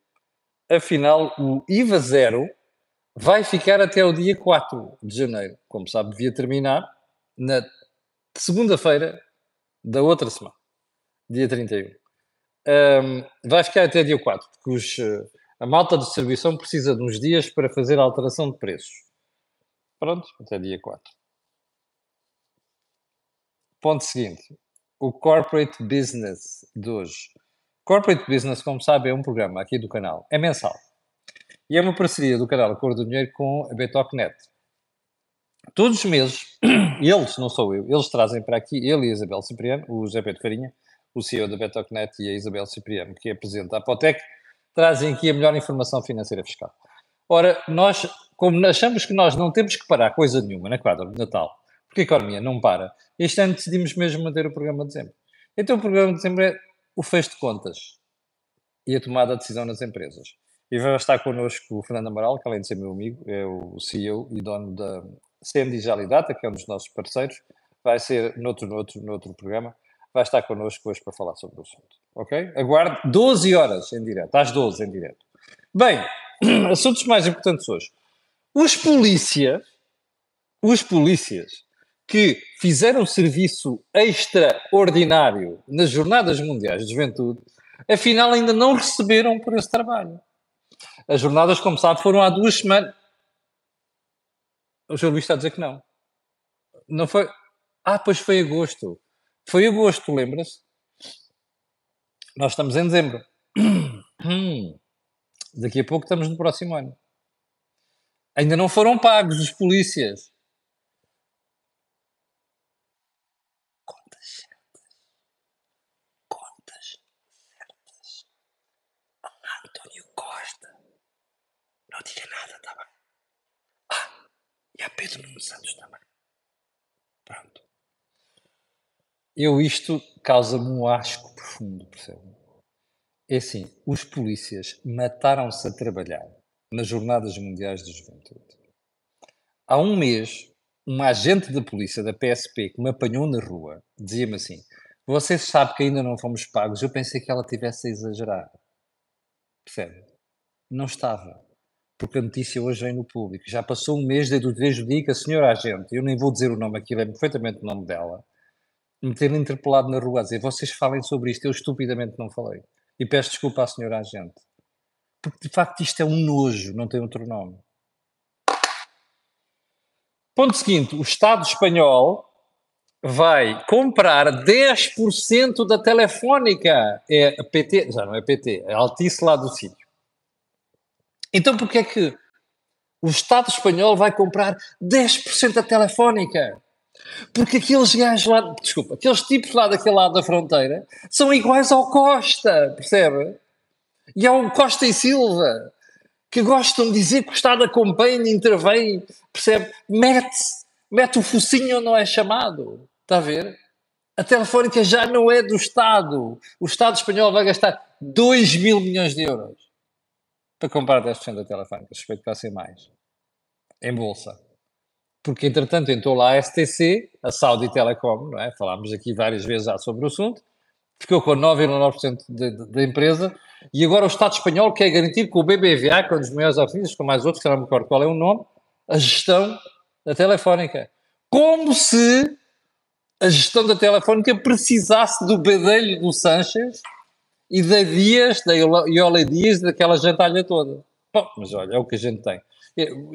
afinal, 0.69 1.33
o 1.39 1.63
IVA 1.67 1.99
zero 1.99 2.47
vai 3.19 3.43
ficar 3.43 3.81
até 3.81 4.05
o 4.05 4.13
dia 4.13 4.35
4 4.37 4.99
de 5.01 5.17
janeiro. 5.17 5.57
Como 5.67 5.87
sabe, 5.87 6.11
devia 6.11 6.33
terminar 6.33 6.87
na 7.35 7.65
segunda-feira 8.35 9.19
da 9.83 10.03
outra 10.03 10.29
semana, 10.29 10.55
dia 11.29 11.49
31. 11.49 11.89
Um, 12.67 13.23
vai 13.49 13.63
ficar 13.63 13.85
até 13.85 14.03
dia 14.03 14.21
4, 14.21 14.47
porque 14.51 14.71
os, 14.71 14.97
a 15.59 15.65
malta 15.65 15.97
de 15.97 16.03
distribuição 16.03 16.57
precisa 16.57 16.95
de 16.95 17.03
uns 17.03 17.19
dias 17.19 17.49
para 17.49 17.69
fazer 17.69 17.97
a 17.97 18.03
alteração 18.03 18.51
de 18.51 18.57
preços. 18.57 18.91
Pronto, 19.99 20.27
até 20.41 20.59
dia 20.59 20.79
4. 20.79 21.01
Ponto 23.81 24.03
seguinte 24.03 24.57
o 24.99 25.11
Corporate 25.11 25.81
Business 25.83 26.65
de 26.75 26.89
hoje. 26.89 27.29
Corporate 27.83 28.25
Business, 28.27 28.61
como 28.61 28.81
sabe, 28.81 29.09
é 29.09 29.13
um 29.13 29.21
programa 29.21 29.61
aqui 29.61 29.79
do 29.79 29.87
canal, 29.87 30.25
é 30.31 30.37
mensal. 30.37 30.73
E 31.69 31.77
é 31.77 31.81
uma 31.81 31.93
parceria 31.93 32.37
do 32.37 32.47
canal 32.47 32.75
Cor 32.77 32.95
do 32.95 33.03
Dinheiro 33.03 33.29
com 33.33 33.67
a 33.69 33.75
Betocnet. 33.75 34.33
Todos 35.75 35.97
os 35.97 36.05
meses, 36.05 36.57
eles, 37.01 37.37
não 37.37 37.49
sou 37.49 37.75
eu, 37.75 37.85
eles 37.89 38.07
trazem 38.09 38.41
para 38.41 38.55
aqui, 38.55 38.77
ele 38.77 39.07
e 39.07 39.09
a 39.09 39.13
Isabel 39.13 39.41
Cipriano, 39.41 39.83
o 39.89 40.05
José 40.05 40.21
Pedro 40.21 40.41
Farinha, 40.41 40.73
o 41.13 41.21
CEO 41.21 41.47
da 41.49 41.57
Betocnet 41.57 42.13
e 42.19 42.29
a 42.29 42.33
Isabel 42.33 42.65
Cipriano, 42.65 43.13
que 43.15 43.29
é 43.29 43.35
presidente 43.35 43.69
da 43.69 43.79
Apotec, 43.79 44.21
trazem 44.73 45.13
aqui 45.13 45.29
a 45.29 45.33
melhor 45.33 45.53
informação 45.57 46.01
financeira 46.01 46.41
fiscal. 46.41 46.73
Ora, 47.27 47.61
nós, 47.67 48.07
como 48.37 48.65
achamos 48.65 49.05
que 49.05 49.13
nós 49.13 49.35
não 49.35 49.51
temos 49.51 49.75
que 49.75 49.85
parar 49.87 50.11
coisa 50.11 50.41
nenhuma 50.41 50.69
na 50.69 50.77
quadra 50.77 51.05
de 51.05 51.17
Natal, 51.17 51.53
porque 51.89 52.01
a 52.01 52.03
economia 52.05 52.39
não 52.39 52.61
para, 52.61 52.93
este 53.19 53.41
ano 53.41 53.55
decidimos 53.55 53.93
mesmo 53.95 54.23
manter 54.23 54.47
o 54.47 54.53
programa 54.53 54.85
de 54.85 54.93
dezembro. 54.93 55.13
Então 55.57 55.75
o 55.75 55.81
programa 55.81 56.11
de 56.11 56.17
dezembro 56.17 56.45
é 56.45 56.57
o 56.95 57.03
fecho 57.03 57.31
de 57.31 57.39
contas 57.39 57.99
e 58.85 58.95
a 58.95 59.01
tomada 59.01 59.33
de 59.33 59.39
decisão 59.39 59.65
nas 59.65 59.81
empresas. 59.81 60.29
E 60.69 60.79
vai 60.79 60.95
estar 60.95 61.19
connosco 61.19 61.79
o 61.79 61.83
Fernando 61.83 62.07
Amaral, 62.07 62.37
que 62.39 62.47
além 62.47 62.59
de 62.59 62.67
ser 62.67 62.75
meu 62.75 62.91
amigo, 62.91 63.23
é 63.25 63.45
o 63.45 63.79
CEO 63.79 64.27
e 64.31 64.41
dono 64.41 64.75
da 64.75 65.03
CM 65.41 65.71
Digital 65.71 66.01
e 66.01 66.07
Data, 66.07 66.33
que 66.33 66.45
é 66.45 66.49
um 66.49 66.53
dos 66.53 66.67
nossos 66.67 66.89
parceiros. 66.89 67.41
Vai 67.83 67.99
ser 67.99 68.37
noutro, 68.37 68.67
noutro, 68.67 69.01
noutro 69.01 69.33
programa. 69.33 69.73
Vai 70.13 70.23
estar 70.23 70.41
connosco 70.43 70.89
hoje 70.89 71.01
para 71.01 71.13
falar 71.13 71.35
sobre 71.35 71.59
o 71.59 71.61
assunto. 71.61 71.95
Ok? 72.13 72.51
Aguarde 72.55 72.99
12 73.09 73.55
horas 73.55 73.93
em 73.93 74.03
direto, 74.03 74.35
às 74.35 74.51
12 74.51 74.83
em 74.83 74.91
direto. 74.91 75.25
Bem, 75.73 76.03
assuntos 76.69 77.05
mais 77.05 77.25
importantes 77.27 77.67
hoje. 77.69 77.89
Os 78.53 78.75
polícias, 78.75 79.61
os 80.61 80.83
polícias 80.83 81.65
que 82.07 82.41
fizeram 82.59 83.05
serviço 83.05 83.81
extraordinário 83.93 85.61
nas 85.67 85.89
Jornadas 85.89 86.41
Mundiais 86.41 86.85
de 86.85 86.93
Juventude, 86.93 87.39
afinal 87.89 88.31
ainda 88.31 88.53
não 88.53 88.73
receberam 88.73 89.39
por 89.39 89.57
esse 89.57 89.69
trabalho. 89.69 90.19
As 91.07 91.21
jornadas, 91.21 91.59
como 91.59 91.77
sabe, 91.77 92.01
foram 92.01 92.21
há 92.21 92.29
duas 92.29 92.55
semanas. 92.55 92.93
O 94.89 94.97
João 94.97 95.11
Luís 95.13 95.23
está 95.23 95.33
a 95.33 95.37
dizer 95.37 95.51
que 95.51 95.59
não. 95.59 95.81
Não 96.87 97.07
foi. 97.07 97.27
Ah, 97.83 97.99
pois 97.99 98.19
foi 98.19 98.39
agosto. 98.39 98.99
Foi 99.49 99.65
agosto, 99.65 100.13
lembra-se? 100.13 100.59
Nós 102.35 102.51
estamos 102.51 102.75
em 102.75 102.83
dezembro. 102.83 103.23
Daqui 105.53 105.79
a 105.79 105.85
pouco 105.85 106.05
estamos 106.05 106.27
no 106.27 106.37
próximo 106.37 106.75
ano. 106.75 106.95
Ainda 108.35 108.55
não 108.55 108.69
foram 108.69 108.99
pagos 108.99 109.39
os 109.39 109.51
polícias. 109.51 110.31
Pedro 124.97 125.21
Nuno 125.21 125.39
Santos 125.39 125.75
também. 125.75 126.01
Pronto. 127.23 127.61
Eu, 129.35 129.61
isto 129.61 130.01
causa-me 130.23 130.67
um 130.67 130.87
asco 130.87 131.33
profundo, 131.35 131.85
percebe? 131.85 132.35
É 133.29 133.37
assim, 133.37 133.71
os 133.85 134.03
polícias 134.03 134.81
mataram-se 134.83 135.67
a 135.67 135.73
trabalhar 135.73 136.27
nas 136.73 136.87
Jornadas 136.87 137.37
Mundiais 137.37 137.83
de 137.83 137.91
Juventude. 137.91 138.57
Há 139.67 139.77
um 139.77 139.95
mês, 139.95 140.51
um 140.87 141.03
agente 141.03 141.51
da 141.51 141.61
polícia 141.61 142.01
da 142.01 142.13
PSP 142.13 142.69
que 142.69 142.81
me 142.81 142.89
apanhou 142.89 143.27
na 143.27 143.43
rua 143.43 143.79
dizia-me 143.99 144.35
assim: 144.35 144.63
Você 145.05 145.37
sabe 145.37 145.75
que 145.75 145.83
ainda 145.83 146.01
não 146.01 146.17
fomos 146.17 146.45
pagos? 146.45 146.81
Eu 146.81 146.91
pensei 146.91 147.21
que 147.21 147.29
ela 147.29 147.45
tivesse 147.45 147.87
a 147.87 147.91
exagerar. 147.91 148.51
Percebe? 149.65 150.05
Não 150.71 150.85
estava. 150.85 151.46
Porque 151.97 152.19
a 152.19 152.21
notícia 152.21 152.61
hoje 152.61 152.83
vem 152.83 152.93
no 152.93 153.03
público. 153.03 153.43
Já 153.47 153.63
passou 153.63 153.97
um 153.97 154.05
mês 154.05 154.29
desde 154.29 154.47
o, 154.47 154.53
dia 154.53 155.03
que 155.03 155.11
a 155.11 155.15
senhora 155.15 155.51
agente, 155.51 155.95
eu 155.95 156.03
nem 156.03 156.15
vou 156.15 156.31
dizer 156.31 156.51
o 156.51 156.57
nome 156.57 156.77
aqui, 156.77 156.95
lembro 156.95 157.13
perfeitamente 157.13 157.59
o 157.61 157.65
nome 157.65 157.85
dela, 157.85 158.23
me 159.01 159.13
ter 159.15 159.31
interpelado 159.31 159.89
na 159.89 159.99
rua 159.99 160.19
a 160.19 160.23
dizer 160.23 160.39
vocês 160.39 160.71
falem 160.71 161.01
sobre 161.01 161.31
isto, 161.31 161.45
eu 161.45 161.51
estupidamente 161.51 162.15
não 162.17 162.29
falei. 162.29 162.61
E 162.99 163.05
peço 163.05 163.31
desculpa 163.31 163.63
à 163.63 163.67
senhora 163.67 163.99
agente. 163.99 164.35
Porque 165.21 165.47
de 165.47 165.49
facto 165.49 165.81
isto 165.81 166.01
é 166.01 166.05
um 166.05 166.15
nojo, 166.15 166.73
não 166.73 166.87
tem 166.87 167.01
outro 167.01 167.25
nome. 167.25 167.57
Ponto 170.35 170.55
seguinte: 170.55 170.95
o 170.95 171.01
Estado 171.01 171.43
espanhol 171.43 172.23
vai 173.03 173.65
comprar 173.65 174.27
10% 174.45 175.65
da 175.67 175.81
Telefónica. 175.81 177.01
É 177.09 177.39
a 177.39 177.43
PT, 177.43 177.91
já 177.91 178.05
não 178.05 178.15
é 178.15 178.21
PT, 178.21 178.63
é 178.67 178.73
Altice 178.73 179.23
lá 179.23 179.35
do 179.35 179.49
sítio. 179.49 179.86
Então 181.37 181.55
porquê 181.55 181.77
é 181.77 181.83
que 181.83 182.17
o 182.99 183.09
Estado 183.09 183.47
espanhol 183.47 183.95
vai 183.95 184.11
comprar 184.11 184.57
10% 184.81 185.53
da 185.53 185.61
Telefónica? 185.61 186.59
Porque 187.31 187.57
aqueles 187.57 187.93
gajos 187.93 188.25
lá, 188.25 188.55
desculpa, 188.59 188.95
aqueles 188.95 189.21
tipos 189.21 189.53
lá 189.53 189.67
daquele 189.67 189.93
lado 189.93 190.13
da 190.13 190.23
fronteira 190.23 190.87
são 191.11 191.31
iguais 191.31 191.71
ao 191.71 191.91
Costa, 191.91 192.73
percebe? 192.75 193.35
E 194.15 194.25
ao 194.25 194.49
Costa 194.49 194.87
e 194.87 194.93
Silva, 194.93 195.71
que 196.31 196.41
gostam 196.41 196.87
de 196.87 196.93
dizer 196.93 197.21
que 197.21 197.29
o 197.29 197.33
Estado 197.33 197.63
acompanha, 197.63 198.31
intervém, 198.31 199.05
percebe? 199.31 199.71
Mete, 199.87 200.39
mete 200.89 201.19
o 201.19 201.21
focinho 201.21 201.77
onde 201.77 201.85
não 201.85 201.95
é 201.95 202.03
chamado. 202.03 202.81
Está 203.03 203.17
a 203.17 203.21
ver? 203.21 203.55
A 204.17 204.23
Telefónica 204.23 204.83
já 204.83 205.05
não 205.05 205.29
é 205.29 205.43
do 205.43 205.55
Estado. 205.55 206.39
O 206.59 206.65
Estado 206.65 206.95
espanhol 206.95 207.31
vai 207.31 207.45
gastar 207.45 207.79
2 208.01 208.55
mil 208.55 208.79
milhões 208.79 209.13
de 209.13 209.21
euros 209.21 209.66
para 210.59 210.69
comprar 210.69 211.03
10% 211.03 211.35
da 211.35 211.45
Telefónica. 211.45 211.93
Suspeito 211.93 212.21
que 212.21 212.25
vai 212.25 212.35
ser 212.35 212.51
mais. 212.51 212.89
Em 213.81 213.93
bolsa. 213.93 214.39
Porque, 215.23 215.45
entretanto, 215.45 215.89
entrou 215.89 216.15
lá 216.15 216.31
a 216.31 216.41
STC, 216.41 217.09
a 217.21 217.31
Saudi 217.31 217.71
Telecom, 217.71 218.29
não 218.31 218.39
é? 218.39 218.51
Falámos 218.57 218.93
aqui 218.93 219.13
várias 219.13 219.45
vezes 219.45 219.65
já 219.65 219.77
sobre 219.77 220.03
o 220.03 220.07
assunto. 220.07 220.41
Ficou 221.01 221.21
com 221.21 221.31
9,9% 221.31 222.71
da 222.71 222.83
empresa. 222.83 223.35
E 223.73 223.83
agora 223.83 224.05
o 224.05 224.07
Estado 224.07 224.33
espanhol 224.33 224.73
quer 224.73 224.89
garantir 224.89 225.27
que 225.27 225.37
o 225.37 225.43
BBVA, 225.43 226.03
que 226.03 226.13
é 226.13 226.17
um 226.17 226.19
dos 226.19 226.33
maiores 226.33 226.57
acionistas, 226.57 226.95
com 226.95 227.03
mais 227.03 227.25
outros, 227.25 227.41
que 227.41 227.49
não 227.49 227.57
me 227.57 227.63
recordo 227.63 227.87
qual 227.87 228.01
é 228.01 228.07
o 228.07 228.13
nome, 228.13 228.45
a 228.87 228.97
gestão 228.97 229.57
da 230.05 230.15
Telefónica. 230.15 230.89
Como 231.29 231.73
se 231.73 232.37
a 233.19 233.29
gestão 233.29 233.65
da 233.65 233.75
Telefónica 233.75 234.35
precisasse 234.35 235.25
do 235.25 235.37
bedelho 235.37 235.99
do 235.99 236.13
Sanches 236.13 236.81
e 237.49 237.61
da 237.61 237.83
Dias, 237.83 238.41
da 238.45 238.53
Iola 238.53 239.25
Dias, 239.25 239.61
daquela 239.61 239.97
jantalha 239.97 240.43
toda. 240.43 240.83
Bom, 241.13 241.27
mas 241.37 241.53
olha, 241.53 241.75
é 241.75 241.77
o 241.77 241.85
que 241.85 241.95
a 241.95 241.99
gente 241.99 242.21
tem. 242.21 242.41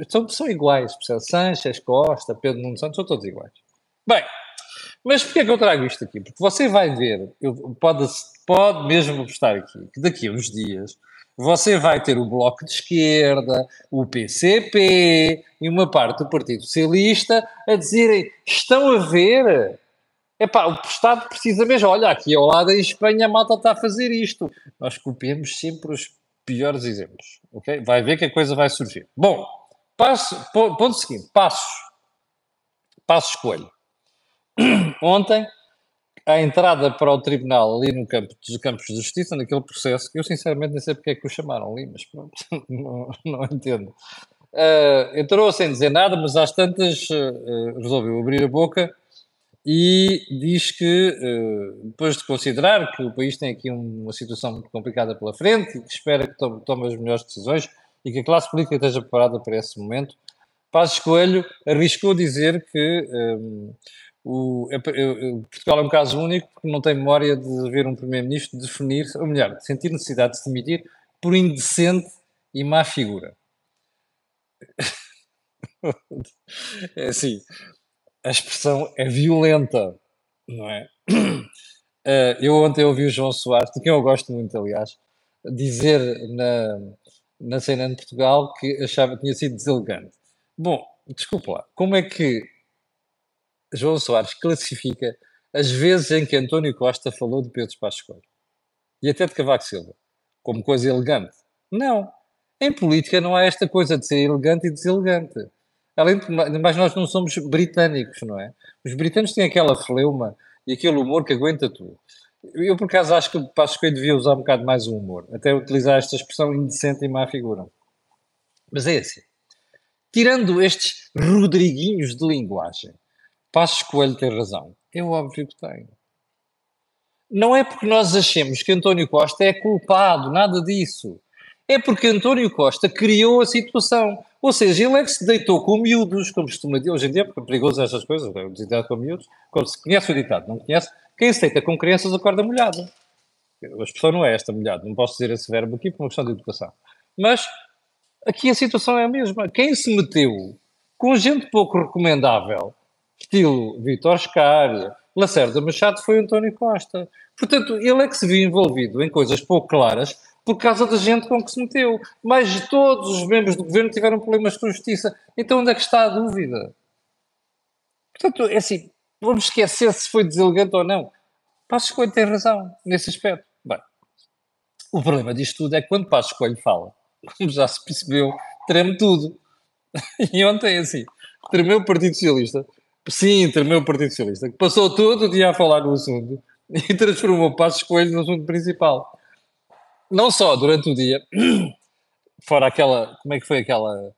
São, 0.09 0.29
são 0.29 0.49
iguais, 0.49 0.95
percebe? 0.97 1.21
Sanches, 1.21 1.79
Costa, 1.79 2.35
Pedro 2.35 2.61
Nuno 2.61 2.77
Santos, 2.77 2.97
são 2.97 3.05
todos 3.05 3.25
iguais. 3.25 3.53
Bem, 4.07 4.25
mas 5.05 5.23
porquê 5.23 5.41
é 5.41 5.45
que 5.45 5.51
eu 5.51 5.59
trago 5.59 5.85
isto 5.85 6.05
aqui? 6.05 6.21
Porque 6.21 6.35
você 6.39 6.69
vai 6.69 6.95
ver, 6.95 7.31
eu, 7.41 7.55
pode, 7.81 8.07
pode 8.47 8.87
mesmo 8.87 9.23
apostar 9.23 9.57
aqui, 9.57 9.79
que 9.93 10.01
daqui 10.01 10.29
a 10.29 10.33
uns 10.33 10.51
dias 10.51 10.97
você 11.37 11.79
vai 11.79 12.03
ter 12.03 12.19
o 12.19 12.27
Bloco 12.27 12.65
de 12.65 12.73
Esquerda, 12.73 13.67
o 13.91 14.05
PCP 14.07 15.45
e 15.61 15.69
uma 15.69 15.91
parte 15.91 16.19
do 16.19 16.29
Partido 16.29 16.62
Socialista 16.62 17.47
a 17.67 17.75
dizerem 17.75 18.31
estão 18.47 18.93
a 18.93 18.99
ver 18.99 19.79
Epá, 20.42 20.66
o 20.66 20.72
Estado 20.84 21.28
precisa 21.28 21.64
mesmo. 21.64 21.88
Olha, 21.88 22.11
aqui 22.11 22.34
ao 22.34 22.46
lado 22.46 22.72
em 22.72 22.80
Espanha 22.80 23.26
a 23.26 23.28
malta 23.28 23.54
está 23.54 23.72
a 23.72 23.76
fazer 23.76 24.11
isto. 24.11 24.50
Nós 24.80 24.99
copiamos 24.99 25.61
sempre 25.61 25.94
os 25.94 26.16
piores 26.44 26.82
exemplos. 26.82 27.40
Ok? 27.52 27.80
Vai 27.84 28.02
ver 28.02 28.16
que 28.16 28.25
a 28.25 28.32
coisa 28.32 28.56
vai 28.56 28.68
surgir. 28.68 29.08
Bom, 29.16 29.46
passo, 29.96 30.37
ponto 30.52 30.94
seguinte: 30.94 31.30
passos. 31.32 31.92
Passos 33.06 33.37
Coelho. 33.37 33.70
Ontem, 35.00 35.46
a 36.26 36.40
entrada 36.40 36.90
para 36.90 37.12
o 37.12 37.22
tribunal 37.22 37.80
ali 37.80 37.92
no 37.92 38.04
campo 38.04 38.34
dos 38.44 38.56
Campos 38.56 38.87
de 38.87 38.96
Justiça, 38.96 39.37
naquele 39.37 39.61
processo, 39.61 40.11
que 40.11 40.18
eu 40.18 40.25
sinceramente 40.25 40.72
nem 40.72 40.80
sei 40.80 40.96
porque 40.96 41.11
é 41.11 41.14
que 41.14 41.26
o 41.26 41.30
chamaram 41.30 41.72
ali, 41.72 41.87
mas 41.87 42.04
pronto, 42.04 42.32
não, 42.68 43.11
não 43.25 43.44
entendo. 43.44 43.94
Uh, 44.52 45.16
entrou 45.16 45.52
sem 45.52 45.70
dizer 45.70 45.90
nada, 45.90 46.16
mas 46.16 46.34
às 46.34 46.50
tantas 46.50 47.08
uh, 47.11 47.78
resolveu 47.78 48.18
abrir 48.18 48.42
a 48.42 48.49
boca 48.49 48.92
e 49.64 50.26
diz 50.40 50.73
que, 50.73 51.19
eh, 51.21 51.73
depois 51.85 52.16
de 52.16 52.26
considerar 52.26 52.90
que 52.97 53.02
o 53.02 53.14
país 53.14 53.37
tem 53.37 53.52
aqui 53.52 53.71
uma 53.71 54.12
situação 54.12 54.52
muito 54.52 54.71
complicada 54.71 55.14
pela 55.14 55.33
frente 55.33 55.78
e 55.78 55.83
que 55.83 55.95
espera 55.95 56.26
que 56.26 56.37
tome, 56.37 56.87
as 56.87 56.97
melhores 56.97 57.25
decisões 57.25 57.69
e 58.04 58.11
que 58.11 58.19
a 58.19 58.25
classe 58.25 58.50
política 58.50 58.75
esteja 58.75 59.00
preparada 59.00 59.38
para 59.38 59.57
esse 59.57 59.78
momento, 59.78 60.16
Passos 60.73 60.99
Coelho 60.99 61.45
arriscou 61.66 62.14
dizer 62.14 62.66
que 62.73 63.07
um, 63.09 63.16
ehm, 63.16 63.75
o, 64.25 64.69
é, 64.71 64.76
é, 64.76 64.81
Portugal 65.50 65.78
é 65.78 65.83
um 65.83 65.88
caso 65.88 66.19
único 66.19 66.49
porque 66.54 66.71
não 66.71 66.81
tem 66.81 66.95
memória 66.95 67.37
de 67.37 67.71
ver 67.71 67.87
um 67.87 67.95
primeiro-ministro 67.95 68.59
definir, 68.59 69.07
ou 69.16 69.26
melhor, 69.26 69.54
de 69.57 69.64
sentir 69.64 69.90
necessidade 69.90 70.33
de 70.33 70.38
se 70.38 70.49
demitir 70.49 70.83
por 71.21 71.37
indecente 71.37 72.09
e 72.54 72.64
má 72.64 72.85
figura. 72.85 73.37
é 76.97 77.09
assim, 77.09 77.40
a 78.25 78.31
expressão 78.31 78.93
é 78.97 79.09
violenta, 79.09 79.99
não 80.49 80.71
é? 80.71 80.88
Uh, 81.11 82.38
eu 82.41 82.55
ontem 82.55 82.85
ouvi 82.85 83.07
o 83.07 83.11
João 83.11 83.33
Soares, 83.33 83.71
de 83.75 83.81
quem 83.81 83.93
eu 83.93 84.02
gosto 84.02 84.33
muito, 84.33 84.57
aliás, 84.57 84.97
dizer 85.45 86.00
na, 86.35 86.79
na 87.41 87.61
cena 87.61 87.88
de 87.88 87.97
Portugal 87.97 88.52
que 88.55 88.83
achava 88.83 89.17
que 89.17 89.23
tinha 89.23 89.35
sido 89.35 89.57
deselegante. 89.57 90.17
Bom, 90.57 90.85
desculpa 91.09 91.52
lá, 91.52 91.64
como 91.75 91.97
é 91.97 92.02
que 92.02 92.43
João 93.75 93.99
Soares 93.99 94.35
classifica 94.35 95.17
as 95.52 95.71
vezes 95.71 96.11
em 96.11 96.25
que 96.25 96.37
António 96.37 96.75
Costa 96.75 97.11
falou 97.11 97.43
de 97.43 97.50
Pedro 97.50 97.76
Passos 97.81 98.02
Coelho 98.02 98.23
e 99.02 99.11
até 99.11 99.26
de 99.26 99.35
Cavaco 99.35 99.64
Silva 99.64 99.95
como 100.43 100.62
coisa 100.62 100.88
elegante? 100.88 101.37
Não. 101.71 102.11
Em 102.61 102.73
política 102.73 103.21
não 103.21 103.35
há 103.35 103.45
esta 103.45 103.69
coisa 103.69 103.99
de 103.99 104.07
ser 104.07 104.19
elegante 104.19 104.69
e 104.69 104.71
deselegante. 104.71 105.35
Além 105.96 106.18
de 106.18 106.58
mais, 106.58 106.76
nós 106.76 106.94
não 106.94 107.06
somos 107.06 107.37
britânicos, 107.37 108.18
não 108.22 108.40
é? 108.40 108.52
Os 108.84 108.94
britânicos 108.94 109.34
têm 109.34 109.44
aquela 109.44 109.76
fleuma 109.76 110.37
e 110.66 110.72
aquele 110.72 110.96
humor 110.96 111.25
que 111.25 111.32
aguenta 111.32 111.68
tudo. 111.68 111.99
Eu, 112.54 112.76
por 112.76 112.87
acaso, 112.87 113.14
acho 113.14 113.30
que 113.30 113.38
o 113.38 113.49
Passos 113.49 113.76
Coelho 113.76 113.94
devia 113.94 114.16
usar 114.16 114.32
um 114.32 114.38
bocado 114.38 114.64
mais 114.64 114.87
o 114.87 114.96
humor, 114.96 115.28
até 115.32 115.54
utilizar 115.54 115.99
esta 115.99 116.16
expressão 116.16 116.52
indecente 116.52 117.04
e 117.04 117.08
má 117.08 117.26
figura. 117.28 117.66
Mas 118.70 118.87
é 118.87 118.99
assim. 118.99 119.20
Tirando 120.12 120.61
estes 120.61 121.11
Rodriguinhos 121.16 122.16
de 122.16 122.26
linguagem, 122.26 122.92
Passos 123.52 123.82
Coelho 123.82 124.16
tem 124.16 124.34
razão. 124.37 124.75
É 124.92 125.02
óbvio 125.02 125.46
que 125.46 125.56
tem. 125.56 125.88
Não 127.30 127.54
é 127.54 127.64
porque 127.64 127.87
nós 127.87 128.14
achemos 128.16 128.62
que 128.62 128.72
António 128.72 129.08
Costa 129.08 129.44
é 129.44 129.54
culpado, 129.54 130.30
nada 130.30 130.61
disso. 130.62 131.20
É 131.73 131.79
porque 131.79 132.07
António 132.07 132.50
Costa 132.50 132.87
criou 132.87 133.41
a 133.41 133.47
situação. 133.47 134.23
Ou 134.43 134.52
seja, 134.52 134.85
ele 134.85 134.99
é 134.99 135.02
que 135.02 135.11
se 135.11 135.25
deitou 135.25 135.64
com 135.64 135.79
miúdos, 135.79 136.31
como 136.31 136.47
costuma 136.47 136.76
dizer 136.76 136.91
hoje 136.91 137.07
em 137.07 137.12
dia, 137.12 137.25
porque 137.25 137.41
é 137.41 137.45
perigoso 137.45 137.81
essas 137.81 138.05
coisas, 138.05 138.31
é, 138.37 138.47
deitar 138.50 138.87
com 138.87 138.95
miúdos. 138.95 139.26
Como 139.50 139.67
se 139.67 139.83
conhece 139.83 140.12
o 140.12 140.14
ditado, 140.14 140.49
não 140.49 140.59
conhece? 140.59 140.91
Quem 141.17 141.33
se 141.33 141.41
deita 141.41 141.62
com 141.62 141.79
crianças 141.79 142.12
acorda 142.12 142.43
molhado. 142.43 142.87
A 143.62 143.83
expressão 143.85 144.12
não 144.12 144.23
é 144.23 144.35
esta, 144.35 144.52
molhado. 144.52 144.87
Não 144.87 144.95
posso 144.95 145.14
dizer 145.14 145.33
esse 145.33 145.50
verbo 145.50 145.76
aqui 145.76 145.91
por 145.91 146.02
uma 146.02 146.11
questão 146.11 146.26
de 146.26 146.33
educação. 146.33 146.71
Mas 147.19 147.47
aqui 148.26 148.50
a 148.50 148.55
situação 148.55 148.99
é 148.99 149.05
a 149.05 149.09
mesma. 149.09 149.49
Quem 149.49 149.75
se 149.75 149.97
meteu 149.97 150.31
com 150.99 151.17
gente 151.17 151.47
pouco 151.47 151.79
recomendável, 151.79 152.75
estilo 153.19 153.81
Vítor 153.81 154.19
Scária, 154.19 154.95
Lacerda 155.17 155.59
Machado, 155.62 156.02
foi 156.02 156.19
António 156.19 156.52
Costa. 156.52 157.09
Portanto, 157.38 157.76
ele 157.76 158.02
é 158.02 158.09
que 158.09 158.17
se 158.17 158.26
viu 158.26 158.47
envolvido 158.47 159.02
em 159.02 159.09
coisas 159.09 159.41
pouco 159.41 159.69
claras 159.69 160.19
por 160.44 160.56
causa 160.56 160.87
da 160.87 160.96
gente 160.96 161.28
com 161.28 161.42
que 161.42 161.50
se 161.50 161.61
meteu. 161.61 162.00
Mas 162.22 162.68
todos 162.68 163.08
os 163.08 163.26
membros 163.26 163.56
do 163.56 163.64
governo 163.64 163.90
tiveram 163.90 164.18
problemas 164.18 164.56
com 164.56 164.66
a 164.66 164.70
justiça. 164.70 165.16
Então 165.37 165.61
onde 165.61 165.70
é 165.70 165.75
que 165.75 165.80
está 165.80 166.04
a 166.04 166.08
dúvida? 166.08 166.75
Portanto, 168.12 168.49
é 168.50 168.56
assim, 168.56 168.90
vamos 169.20 169.44
esquecer 169.44 169.92
se 169.92 170.08
foi 170.08 170.25
deselegante 170.25 170.75
ou 170.76 170.84
não. 170.84 171.11
Passos 171.68 171.90
Coelho 171.90 172.12
tem 172.12 172.25
razão 172.25 172.70
nesse 172.84 173.11
aspecto. 173.11 173.44
Bem, 173.64 173.78
o 174.92 175.02
problema 175.02 175.32
disto 175.32 175.58
tudo 175.58 175.75
é 175.75 175.82
que 175.82 175.88
quando 175.88 176.08
Passos 176.08 176.32
Coelho 176.32 176.56
fala, 176.62 176.92
como 177.38 177.50
já 177.50 177.66
se 177.66 177.84
percebeu, 177.84 178.32
treme 178.66 178.96
tudo. 178.96 179.38
E 180.32 180.44
ontem, 180.44 180.78
assim, 180.78 181.04
tremeu 181.50 181.78
o 181.78 181.84
Partido 181.84 182.14
Socialista. 182.14 182.66
Sim, 183.08 183.50
tremeu 183.50 183.80
o 183.80 183.84
Partido 183.84 184.11
Socialista, 184.11 184.50
que 184.50 184.56
passou 184.56 184.94
todo 184.94 185.25
o 185.25 185.30
dia 185.30 185.50
a 185.50 185.54
falar 185.54 185.80
no 185.80 185.92
assunto 185.92 186.42
e 186.70 186.94
transformou 186.94 187.56
Passos 187.56 187.82
Coelho 187.82 188.12
no 188.12 188.20
assunto 188.20 188.44
principal 188.44 189.18
não 190.12 190.31
só 190.31 190.54
durante 190.57 190.90
o 190.90 190.95
dia, 190.95 191.21
fora 192.45 192.66
aquela, 192.66 193.16
como 193.23 193.35
é 193.35 193.40
que 193.40 193.47
foi 193.47 193.59
aquela 193.59 194.12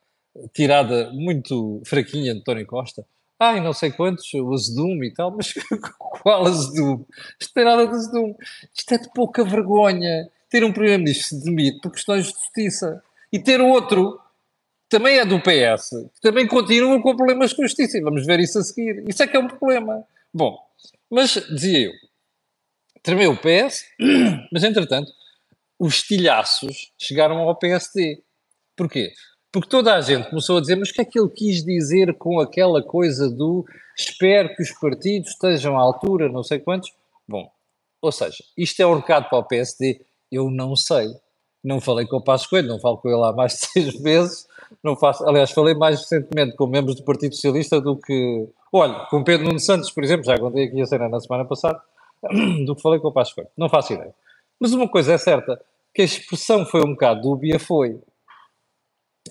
tirada 0.52 1.10
muito 1.12 1.80
fraquinha 1.86 2.34
de 2.34 2.42
Tony 2.42 2.64
Costa, 2.64 3.06
ai, 3.38 3.60
não 3.60 3.72
sei 3.72 3.90
quantos, 3.90 4.32
o 4.34 4.52
azedume 4.52 5.08
e 5.08 5.14
tal, 5.14 5.30
mas 5.30 5.54
qual 5.98 6.46
azedume? 6.46 7.06
Isto 7.40 7.54
tem 7.54 7.64
nada 7.64 7.86
de 7.86 7.94
azedume. 7.94 8.34
Isto 8.76 8.94
é 8.94 8.98
de 8.98 9.10
pouca 9.12 9.44
vergonha 9.44 10.28
ter 10.50 10.64
um 10.64 10.72
primeiro-ministro 10.72 11.28
se 11.28 11.44
demite 11.44 11.80
por 11.80 11.92
questões 11.92 12.26
de 12.26 12.32
justiça 12.32 13.02
e 13.32 13.38
ter 13.38 13.60
outro 13.60 14.20
também 14.88 15.18
é 15.18 15.24
do 15.24 15.40
PS, 15.40 15.90
que 16.14 16.20
também 16.20 16.46
continuam 16.46 17.00
com 17.00 17.16
problemas 17.16 17.52
com 17.52 17.62
justiça. 17.62 17.98
E 17.98 18.02
vamos 18.02 18.24
ver 18.24 18.38
isso 18.38 18.58
a 18.58 18.62
seguir. 18.62 19.02
Isso 19.08 19.22
é 19.22 19.26
que 19.26 19.36
é 19.36 19.40
um 19.40 19.48
problema. 19.48 20.04
Bom, 20.32 20.56
mas 21.10 21.32
dizia 21.50 21.86
eu, 21.86 21.92
tremeu 23.02 23.32
o 23.32 23.36
PS, 23.36 23.84
mas 24.52 24.62
entretanto, 24.62 25.10
os 25.84 25.96
estilhaços 25.96 26.92
chegaram 26.98 27.38
ao 27.40 27.54
PSD. 27.56 28.22
Porquê? 28.74 29.12
Porque 29.52 29.68
toda 29.68 29.94
a 29.94 30.00
gente 30.00 30.30
começou 30.30 30.56
a 30.56 30.60
dizer, 30.62 30.76
mas 30.76 30.88
o 30.88 30.94
que 30.94 31.02
é 31.02 31.04
que 31.04 31.20
ele 31.20 31.28
quis 31.28 31.62
dizer 31.62 32.14
com 32.14 32.40
aquela 32.40 32.82
coisa 32.82 33.28
do 33.28 33.66
espero 33.94 34.54
que 34.56 34.62
os 34.62 34.70
partidos 34.70 35.32
estejam 35.32 35.78
à 35.78 35.82
altura, 35.82 36.30
não 36.30 36.42
sei 36.42 36.58
quantos? 36.58 36.90
Bom, 37.28 37.50
ou 38.00 38.10
seja, 38.10 38.42
isto 38.56 38.80
é 38.80 38.86
um 38.86 38.96
recado 38.96 39.28
para 39.28 39.38
o 39.38 39.44
PSD? 39.44 40.00
Eu 40.32 40.50
não 40.50 40.74
sei. 40.74 41.06
Não 41.62 41.82
falei 41.82 42.06
com 42.06 42.16
o 42.16 42.24
Passos 42.24 42.46
Coelho, 42.46 42.68
não 42.68 42.80
falo 42.80 42.96
com 42.96 43.10
ele 43.10 43.22
há 43.22 43.32
mais 43.32 43.52
de 43.52 43.66
seis 43.68 44.00
meses. 44.00 44.46
Não 44.82 44.96
faço, 44.96 45.28
aliás, 45.28 45.50
falei 45.50 45.74
mais 45.74 46.00
recentemente 46.00 46.56
com 46.56 46.66
membros 46.66 46.96
do 46.96 47.04
Partido 47.04 47.34
Socialista 47.34 47.78
do 47.78 47.98
que. 47.98 48.48
Olha, 48.72 49.06
com 49.10 49.22
Pedro 49.22 49.46
Nuno 49.46 49.60
Santos, 49.60 49.90
por 49.90 50.02
exemplo, 50.02 50.24
já 50.24 50.38
contei 50.38 50.64
aqui 50.64 50.80
a 50.80 50.86
cena 50.86 51.10
na 51.10 51.20
semana 51.20 51.44
passada, 51.44 51.78
do 52.64 52.74
que 52.74 52.80
falei 52.80 52.98
com 53.00 53.08
o 53.08 53.12
Passos 53.12 53.34
Coelho. 53.34 53.50
Não 53.54 53.68
faço 53.68 53.92
ideia. 53.92 54.14
Mas 54.58 54.72
uma 54.72 54.88
coisa 54.88 55.12
é 55.12 55.18
certa, 55.18 55.60
que 55.94 56.02
a 56.02 56.04
expressão 56.04 56.66
foi 56.66 56.80
um 56.80 56.92
bocado 56.92 57.22
dúbia, 57.22 57.58
foi. 57.58 58.00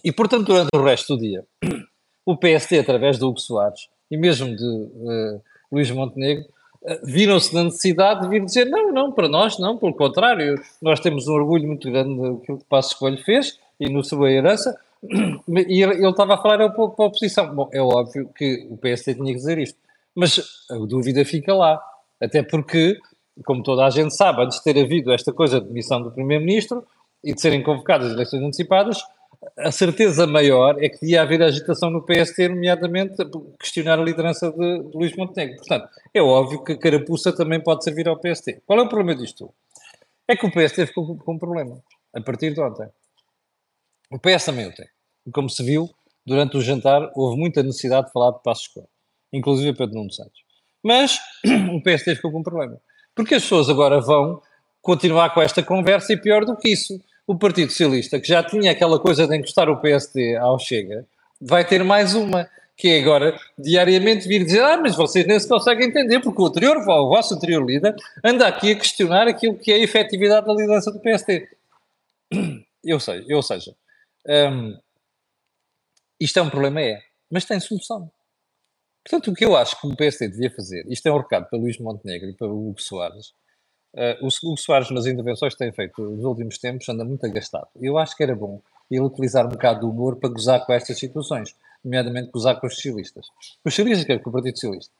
E, 0.03 0.11
portanto, 0.11 0.45
durante 0.45 0.69
o 0.73 0.81
resto 0.81 1.15
do 1.15 1.21
dia, 1.21 1.45
o 2.25 2.37
PSD, 2.37 2.79
através 2.79 3.17
do 3.17 3.27
Hugo 3.27 3.39
Soares, 3.39 3.89
e 4.09 4.17
mesmo 4.17 4.55
de 4.55 4.63
uh, 4.63 5.41
Luís 5.71 5.91
Montenegro, 5.91 6.45
viram-se 7.03 7.53
na 7.53 7.63
necessidade 7.63 8.21
de 8.21 8.27
vir 8.27 8.43
dizer 8.43 8.65
não, 8.65 8.91
não, 8.91 9.11
para 9.11 9.27
nós 9.27 9.57
não, 9.57 9.77
pelo 9.77 9.93
contrário, 9.93 10.61
nós 10.81 10.99
temos 10.99 11.27
um 11.27 11.33
orgulho 11.33 11.67
muito 11.67 11.89
grande 11.89 12.15
daquilo 12.15 12.39
que 12.41 12.51
o 12.51 12.67
Passo 12.67 12.89
Escolho 12.89 13.17
fez 13.23 13.57
e 13.79 13.89
no 13.89 14.03
sua 14.03 14.31
herança, 14.31 14.77
e 15.67 15.81
ele 15.81 16.07
estava 16.07 16.35
a 16.35 16.37
falar 16.37 16.69
para 16.69 16.83
a 16.83 17.05
oposição. 17.05 17.53
Bom, 17.53 17.69
é 17.71 17.81
óbvio 17.81 18.29
que 18.35 18.67
o 18.69 18.77
PSD 18.77 19.15
tinha 19.15 19.27
que 19.27 19.39
dizer 19.39 19.57
isto, 19.57 19.77
mas 20.15 20.65
a 20.69 20.75
dúvida 20.75 21.23
fica 21.25 21.53
lá, 21.53 21.81
até 22.21 22.43
porque, 22.43 22.97
como 23.45 23.63
toda 23.63 23.85
a 23.85 23.89
gente 23.89 24.15
sabe, 24.15 24.43
antes 24.43 24.57
de 24.57 24.63
ter 24.63 24.81
havido 24.81 25.11
esta 25.11 25.33
coisa 25.33 25.59
de 25.59 25.67
demissão 25.67 26.01
do 26.01 26.11
Primeiro-Ministro 26.11 26.85
e 27.23 27.33
de 27.33 27.41
serem 27.41 27.63
convocadas 27.63 28.07
as 28.07 28.13
eleições 28.13 28.43
antecipadas, 28.43 29.03
a 29.57 29.71
certeza 29.71 30.25
maior 30.25 30.81
é 30.81 30.89
que 30.89 31.05
ia 31.05 31.21
haver 31.21 31.41
agitação 31.41 31.89
no 31.89 32.05
PST, 32.05 32.47
nomeadamente 32.47 33.15
questionar 33.59 33.99
a 33.99 34.03
liderança 34.03 34.51
de, 34.51 34.83
de 34.83 34.97
Luís 34.97 35.15
Montenegro. 35.15 35.57
Portanto, 35.57 35.89
é 36.13 36.21
óbvio 36.21 36.63
que 36.63 36.73
a 36.73 36.77
carapuça 36.77 37.35
também 37.35 37.61
pode 37.61 37.83
servir 37.83 38.07
ao 38.07 38.19
PST. 38.19 38.61
Qual 38.65 38.79
é 38.79 38.83
o 38.83 38.89
problema 38.89 39.19
disto? 39.19 39.53
É 40.27 40.35
que 40.35 40.45
o 40.45 40.51
PST 40.51 40.87
ficou 40.87 41.17
com 41.17 41.33
um 41.33 41.37
problema, 41.39 41.81
a 42.13 42.21
partir 42.21 42.53
de 42.53 42.61
ontem. 42.61 42.87
O 44.11 44.19
PS 44.19 44.45
também 44.45 44.67
o 44.67 44.73
tem. 44.73 44.87
E 45.25 45.31
como 45.31 45.49
se 45.49 45.63
viu, 45.63 45.89
durante 46.25 46.55
o 46.55 46.61
jantar 46.61 47.11
houve 47.15 47.37
muita 47.37 47.63
necessidade 47.63 48.07
de 48.07 48.13
falar 48.13 48.31
de 48.31 48.41
Passos 48.43 48.67
Coelho, 48.67 48.89
inclusive 49.31 49.77
Pedro 49.77 49.95
Nuno 49.95 50.11
Santos. 50.11 50.43
Mas 50.81 51.17
o 51.73 51.81
PST 51.81 52.15
ficou 52.15 52.31
com 52.31 52.39
um 52.39 52.43
problema. 52.43 52.79
Porque 53.15 53.35
as 53.35 53.43
pessoas 53.43 53.69
agora 53.69 53.99
vão 53.99 54.41
continuar 54.81 55.33
com 55.33 55.41
esta 55.41 55.63
conversa 55.63 56.13
e 56.13 56.17
pior 56.17 56.45
do 56.45 56.55
que 56.55 56.69
isso 56.69 56.99
o 57.25 57.37
Partido 57.37 57.71
Socialista, 57.71 58.19
que 58.19 58.27
já 58.27 58.43
tinha 58.43 58.71
aquela 58.71 58.99
coisa 58.99 59.27
de 59.27 59.35
encostar 59.35 59.69
o 59.69 59.77
PSD 59.77 60.35
ao 60.35 60.59
Chega, 60.59 61.07
vai 61.39 61.65
ter 61.65 61.83
mais 61.83 62.15
uma, 62.15 62.49
que 62.75 62.89
é 62.89 62.99
agora 62.99 63.39
diariamente 63.57 64.27
vir 64.27 64.43
dizer: 64.43 64.61
Ah, 64.61 64.77
mas 64.77 64.95
vocês 64.95 65.25
nem 65.25 65.39
se 65.39 65.47
conseguem 65.47 65.87
entender, 65.87 66.19
porque 66.19 66.41
o 66.41 66.45
anterior, 66.45 66.77
o 66.77 67.09
vosso 67.09 67.33
anterior 67.33 67.65
líder, 67.65 67.95
anda 68.23 68.47
aqui 68.47 68.71
a 68.71 68.75
questionar 68.75 69.27
aquilo 69.27 69.57
que 69.57 69.71
é 69.71 69.75
a 69.75 69.79
efetividade 69.79 70.45
da 70.45 70.53
liderança 70.53 70.91
do 70.91 70.99
PSD. 70.99 71.47
Eu 72.83 72.99
sei, 72.99 73.25
ou 73.33 73.41
seja, 73.41 73.73
hum, 74.27 74.77
isto 76.19 76.37
é 76.37 76.41
um 76.41 76.49
problema, 76.49 76.81
é, 76.81 77.01
mas 77.31 77.45
tem 77.45 77.57
solução. 77.61 78.11
Portanto, 79.03 79.31
o 79.31 79.33
que 79.33 79.45
eu 79.45 79.55
acho 79.55 79.79
que 79.79 79.87
o 79.87 79.95
PSD 79.95 80.29
devia 80.29 80.51
fazer, 80.51 80.85
isto 80.87 81.07
é 81.07 81.11
um 81.11 81.17
recado 81.17 81.49
para 81.49 81.59
Luís 81.59 81.77
Montenegro 81.77 82.29
e 82.29 82.33
para 82.33 82.47
o 82.47 82.69
Hugo 82.69 82.81
Soares, 82.81 83.33
Uh, 83.93 84.25
o 84.25 84.27
Hugo 84.27 84.57
Soares, 84.57 84.89
nas 84.89 85.05
intervenções 85.05 85.53
que 85.53 85.59
tem 85.59 85.71
feito 85.71 86.01
nos 86.01 86.25
últimos 86.25 86.57
tempos, 86.57 86.89
anda 86.89 87.05
muito 87.05 87.23
agastado. 87.25 87.67
Eu 87.79 87.97
acho 87.99 88.17
que 88.17 88.23
era 88.23 88.35
bom 88.35 88.59
ele 88.89 89.01
utilizar 89.01 89.45
um 89.45 89.49
bocado 89.49 89.81
do 89.81 89.89
humor 89.89 90.15
para 90.15 90.29
gozar 90.29 90.65
com 90.65 90.73
estas 90.73 90.97
situações, 90.97 91.55
nomeadamente 91.83 92.31
gozar 92.31 92.59
com 92.59 92.65
os 92.65 92.75
socialistas. 92.75 93.27
Os 93.63 93.73
socialistas, 93.73 94.05
que 94.05 94.13
é 94.13 94.17
com 94.17 94.31
o 94.31 94.33
Partido 94.33 94.55
Socialista. 94.55 94.91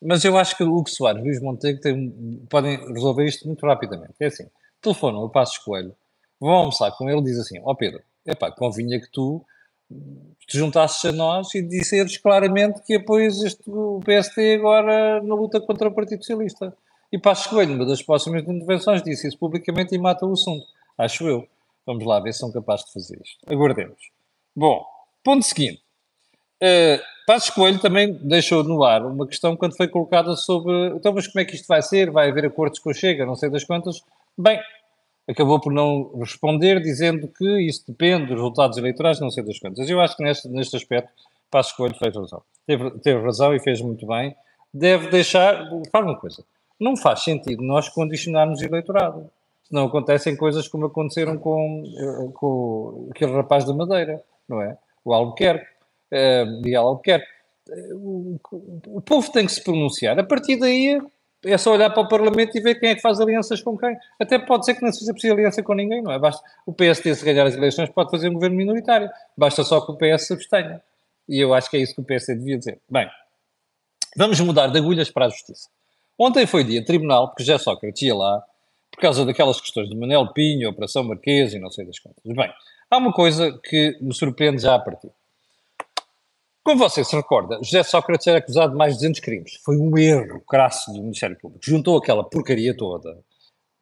Mas 0.00 0.24
eu 0.24 0.36
acho 0.38 0.56
que 0.56 0.64
o 0.64 0.74
Hugo 0.74 0.88
Soares 0.88 1.20
e 1.20 1.24
Luís 1.24 1.42
Montenegro 1.42 1.82
têm, 1.82 2.46
podem 2.48 2.76
resolver 2.92 3.26
isto 3.26 3.46
muito 3.46 3.66
rapidamente. 3.66 4.14
É 4.18 4.26
assim, 4.26 4.46
telefonam 4.80 5.22
o 5.24 5.28
Passo 5.28 5.62
Coelho, 5.62 5.94
vão 6.40 6.50
almoçar 6.50 6.90
com 6.92 7.08
ele 7.10 7.20
e 7.20 7.24
diz 7.24 7.38
assim, 7.38 7.58
ó 7.60 7.72
oh 7.72 7.76
Pedro, 7.76 8.00
epá, 8.24 8.50
convinha 8.50 8.98
que 8.98 9.10
tu 9.10 9.44
te 10.46 10.56
juntasses 10.56 11.04
a 11.04 11.12
nós 11.12 11.54
e 11.54 11.62
disseres 11.62 12.16
claramente 12.16 12.82
que 12.82 12.94
apoias 12.94 13.42
este, 13.42 13.70
o 13.70 14.00
PST 14.00 14.54
agora 14.54 15.22
na 15.22 15.34
luta 15.34 15.60
contra 15.60 15.88
o 15.88 15.92
Partido 15.92 16.20
Socialista. 16.20 16.74
E 17.12 17.18
Passos 17.18 17.46
Coelho, 17.46 17.72
numa 17.72 17.86
das 17.86 18.02
próximas 18.02 18.42
intervenções, 18.42 19.02
disse 19.02 19.28
isso 19.28 19.38
publicamente 19.38 19.94
e 19.94 19.98
mata 19.98 20.26
o 20.26 20.32
assunto. 20.32 20.66
Acho 20.96 21.28
eu. 21.28 21.46
Vamos 21.86 22.04
lá 22.04 22.20
ver 22.20 22.32
se 22.32 22.40
são 22.40 22.52
capazes 22.52 22.86
de 22.86 22.92
fazer 22.92 23.18
isto. 23.22 23.38
Aguardemos. 23.46 23.98
Bom, 24.54 24.84
ponto 25.24 25.44
seguinte. 25.44 25.82
Uh, 26.62 27.00
Passos 27.26 27.50
Coelho 27.50 27.78
também 27.78 28.12
deixou 28.22 28.64
no 28.64 28.82
ar 28.82 29.04
uma 29.04 29.26
questão 29.26 29.56
quando 29.56 29.76
foi 29.76 29.86
colocada 29.86 30.34
sobre 30.34 30.96
então, 30.96 31.12
mas 31.12 31.26
como 31.26 31.40
é 31.40 31.44
que 31.44 31.54
isto 31.54 31.66
vai 31.66 31.82
ser? 31.82 32.10
Vai 32.10 32.30
haver 32.30 32.46
acordos 32.46 32.78
com 32.78 32.90
o 32.90 32.94
Chega, 32.94 33.26
não 33.26 33.36
sei 33.36 33.50
das 33.50 33.64
quantas. 33.64 34.00
Bem, 34.36 34.58
acabou 35.28 35.60
por 35.60 35.72
não 35.72 36.10
responder, 36.18 36.80
dizendo 36.80 37.28
que 37.28 37.60
isso 37.60 37.84
depende 37.86 38.26
dos 38.26 38.36
resultados 38.36 38.78
eleitorais, 38.78 39.20
não 39.20 39.30
sei 39.30 39.44
das 39.44 39.58
quantas. 39.58 39.88
Eu 39.88 40.00
acho 40.00 40.16
que 40.16 40.22
neste, 40.22 40.48
neste 40.48 40.76
aspecto 40.76 41.12
Passos 41.50 41.72
Coelho 41.72 41.94
fez 41.94 42.14
razão. 42.14 42.42
Teve, 42.66 42.90
teve 43.00 43.20
razão 43.20 43.54
e 43.54 43.60
fez 43.60 43.80
muito 43.80 44.06
bem. 44.06 44.34
Deve 44.72 45.08
deixar. 45.08 45.68
Faz 45.90 46.04
uma 46.04 46.18
coisa 46.18 46.44
não 46.78 46.96
faz 46.96 47.24
sentido 47.24 47.62
nós 47.62 47.88
condicionarmos 47.88 48.60
o 48.60 48.64
eleitorado. 48.64 49.30
Senão 49.64 49.86
acontecem 49.86 50.36
coisas 50.36 50.68
como 50.68 50.86
aconteceram 50.86 51.36
com, 51.36 51.84
eh, 51.84 52.32
com 52.34 53.08
aquele 53.10 53.32
rapaz 53.32 53.64
da 53.64 53.74
Madeira, 53.74 54.22
não 54.48 54.62
é? 54.62 54.78
O 55.04 55.12
Albuquerque, 55.12 55.66
uh, 56.12 56.62
Miguel 56.62 56.86
Albuquerque. 56.86 57.26
O, 57.92 58.38
o, 58.86 59.00
povo 59.02 59.30
tem 59.30 59.44
que 59.44 59.52
se 59.52 59.62
pronunciar. 59.62 60.18
A 60.18 60.24
partir 60.24 60.56
daí 60.56 60.98
é 61.44 61.56
só 61.56 61.72
olhar 61.72 61.90
para 61.90 62.02
o 62.02 62.08
Parlamento 62.08 62.56
e 62.56 62.60
ver 62.60 62.76
quem 62.76 62.90
é 62.90 62.94
que 62.94 63.00
faz 63.00 63.20
alianças 63.20 63.62
com 63.62 63.76
quem. 63.76 63.96
Até 64.18 64.38
pode 64.38 64.64
ser 64.64 64.74
que 64.74 64.84
não 64.84 64.92
seja 64.92 65.12
preciso 65.12 65.34
aliança 65.34 65.62
com 65.62 65.74
ninguém, 65.74 66.02
não 66.02 66.10
é? 66.10 66.18
Basta, 66.18 66.42
o 66.66 66.72
PSD, 66.72 67.14
se 67.14 67.24
ganhar 67.24 67.46
as 67.46 67.54
eleições, 67.54 67.88
pode 67.90 68.10
fazer 68.10 68.28
um 68.28 68.34
governo 68.34 68.56
minoritário. 68.56 69.08
Basta 69.36 69.62
só 69.62 69.80
que 69.80 69.92
o 69.92 69.96
PS 69.96 70.26
se 70.26 70.32
abstenha. 70.32 70.82
E 71.28 71.38
eu 71.38 71.54
acho 71.54 71.70
que 71.70 71.76
é 71.76 71.80
isso 71.80 71.94
que 71.94 72.00
o 72.00 72.04
PSD 72.04 72.36
devia 72.36 72.58
dizer. 72.58 72.80
Bem, 72.90 73.08
vamos 74.16 74.40
mudar 74.40 74.68
de 74.68 74.78
agulhas 74.78 75.10
para 75.10 75.26
a 75.26 75.28
justiça. 75.28 75.68
Ontem 76.18 76.46
foi 76.46 76.64
dia 76.64 76.80
de 76.80 76.86
tribunal, 76.86 77.28
porque 77.28 77.44
já 77.44 77.58
Sócrates 77.58 78.02
ia 78.02 78.14
lá, 78.14 78.42
por 78.90 79.00
causa 79.00 79.24
daquelas 79.24 79.60
questões 79.60 79.88
de 79.88 79.94
Manel 79.94 80.32
Pinho, 80.32 80.68
Operação 80.70 81.04
Marquês 81.04 81.54
e 81.54 81.58
não 81.58 81.70
sei 81.70 81.86
das 81.86 81.98
contas. 82.00 82.24
Bem, 82.24 82.52
há 82.90 82.96
uma 82.96 83.12
coisa 83.12 83.56
que 83.62 83.96
me 84.00 84.12
surpreende 84.12 84.62
já 84.62 84.74
a 84.74 84.78
partir. 84.78 85.10
Como 86.68 86.80
você 86.80 87.02
se 87.02 87.16
recorda, 87.16 87.58
José 87.62 87.82
Sócrates 87.82 88.26
era 88.26 88.40
acusado 88.40 88.72
de 88.72 88.76
mais 88.76 88.92
de 88.92 88.98
200 88.98 89.20
crimes. 89.20 89.54
Foi 89.64 89.78
um 89.78 89.96
erro 89.96 90.42
crasso 90.42 90.92
do 90.92 91.00
Ministério 91.00 91.34
Público. 91.38 91.64
Juntou 91.64 91.96
aquela 91.96 92.22
porcaria 92.22 92.76
toda, 92.76 93.18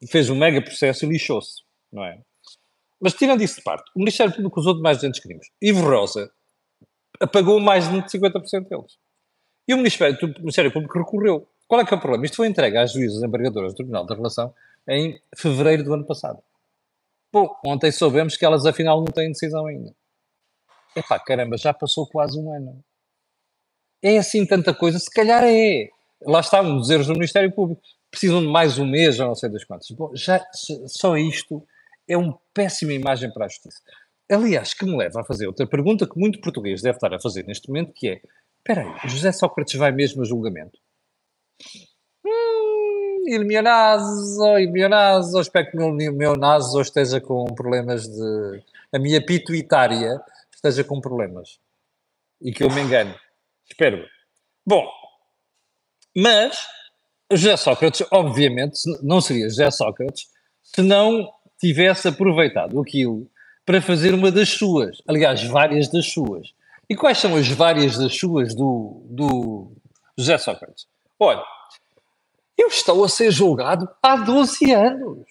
fez 0.09 0.29
um 0.29 0.37
mega 0.37 0.61
processo 0.61 1.03
e 1.03 1.09
lixou-se, 1.09 1.63
não 1.91 2.05
é? 2.05 2.21
Mas 2.97 3.13
tirando 3.13 3.41
isso 3.41 3.57
de 3.57 3.61
parte, 3.63 3.91
o 3.93 3.99
Ministério 3.99 4.31
Público 4.31 4.53
acusou 4.53 4.73
de 4.73 4.81
mais 4.81 4.99
de 4.99 5.01
200 5.01 5.19
crimes. 5.19 5.47
Ivo 5.61 5.81
Rosa 5.81 6.31
apagou 7.19 7.59
mais 7.59 7.89
de 7.89 7.97
50% 7.97 8.69
deles. 8.69 8.97
E 9.67 9.73
o 9.73 9.77
Ministério, 9.77 10.17
o 10.23 10.39
Ministério 10.39 10.71
Público 10.71 10.97
recorreu. 10.97 11.45
Qual 11.67 11.81
é 11.81 11.85
que 11.85 11.93
é 11.93 11.97
o 11.97 11.99
problema? 11.99 12.23
Isto 12.23 12.37
foi 12.37 12.47
entregue 12.47 12.77
às 12.77 12.93
juízes 12.93 13.21
embargadoras 13.21 13.73
do 13.73 13.75
Tribunal 13.75 14.05
da 14.05 14.15
Relação 14.15 14.53
em 14.87 15.19
fevereiro 15.35 15.83
do 15.83 15.93
ano 15.93 16.05
passado. 16.05 16.41
Bom, 17.33 17.53
ontem 17.65 17.91
soubemos 17.91 18.37
que 18.37 18.45
elas 18.45 18.65
afinal 18.65 18.99
não 18.99 19.11
têm 19.11 19.27
decisão 19.27 19.65
ainda. 19.65 19.93
Epá, 20.97 21.19
caramba, 21.19 21.57
já 21.57 21.73
passou 21.73 22.07
quase 22.07 22.39
um 22.39 22.51
ano. 22.51 22.83
É 24.01 24.17
assim 24.17 24.45
tanta 24.45 24.73
coisa? 24.73 24.97
Se 24.97 25.11
calhar 25.11 25.43
é. 25.43 25.89
Lá 26.21 26.39
está 26.39 26.61
um 26.61 26.77
dos 26.77 26.89
erros 26.89 27.05
do 27.05 27.13
Ministério 27.13 27.51
Público. 27.51 27.81
Precisam 28.09 28.41
de 28.41 28.47
mais 28.47 28.79
um 28.79 28.85
mês, 28.85 29.15
já 29.15 29.25
não 29.25 29.35
sei 29.35 29.49
das 29.49 29.63
quantas. 29.63 29.91
Bom, 29.91 30.09
já, 30.15 30.43
só 30.87 31.15
isto 31.15 31.63
é 32.07 32.17
uma 32.17 32.39
péssima 32.53 32.93
imagem 32.93 33.31
para 33.31 33.45
a 33.45 33.47
justiça. 33.47 33.79
Aliás, 34.31 34.73
que 34.73 34.85
me 34.85 34.97
leva 34.97 35.21
a 35.21 35.23
fazer 35.23 35.45
outra 35.45 35.67
pergunta 35.67 36.07
que 36.07 36.19
muito 36.19 36.41
português 36.41 36.81
deve 36.81 36.97
estar 36.97 37.13
a 37.13 37.19
fazer 37.19 37.45
neste 37.45 37.67
momento, 37.67 37.93
que 37.93 38.09
é, 38.09 38.21
espera 38.57 38.81
aí, 38.81 39.09
José 39.09 39.31
Sócrates 39.31 39.75
vai 39.75 39.91
mesmo 39.91 40.21
a 40.21 40.25
julgamento? 40.25 40.79
Hum, 42.25 43.23
il 43.27 43.45
mio 43.45 43.61
naso, 43.61 44.57
il 44.57 44.71
mio 44.71 44.89
naso, 44.89 45.39
espero 45.39 45.69
que 45.69 45.77
o 45.77 45.91
meu, 45.91 46.13
meu 46.13 46.33
naso 46.33 46.81
esteja 46.81 47.21
com 47.21 47.45
problemas 47.53 48.07
de. 48.07 48.63
A 48.93 48.99
minha 48.99 49.23
pituitária 49.23 50.19
esteja 50.57 50.83
com 50.83 50.99
problemas. 50.99 51.59
E 52.41 52.51
que 52.51 52.63
eu 52.63 52.69
me 52.69 52.81
engane. 52.81 53.15
Espero. 53.69 54.05
Bom, 54.65 54.87
mas 56.15 56.67
José 57.31 57.55
Sócrates, 57.55 58.05
obviamente, 58.11 58.79
não 59.01 59.21
seria 59.21 59.49
José 59.49 59.69
Sócrates 59.71 60.27
se 60.63 60.81
não 60.81 61.31
tivesse 61.59 62.07
aproveitado 62.07 62.79
aquilo 62.79 63.29
para 63.65 63.81
fazer 63.81 64.13
uma 64.13 64.31
das 64.31 64.49
suas. 64.49 65.01
Aliás, 65.07 65.43
várias 65.43 65.89
das 65.89 66.11
suas. 66.11 66.53
E 66.89 66.95
quais 66.95 67.17
são 67.17 67.35
as 67.35 67.47
várias 67.49 67.97
das 67.97 68.15
suas 68.17 68.55
do, 68.55 69.05
do 69.09 69.71
José 70.17 70.37
Sócrates? 70.37 70.87
Olha, 71.19 71.43
eu 72.57 72.67
estou 72.67 73.03
a 73.03 73.09
ser 73.09 73.31
julgado 73.31 73.87
há 74.01 74.15
12 74.15 74.71
anos. 74.73 75.27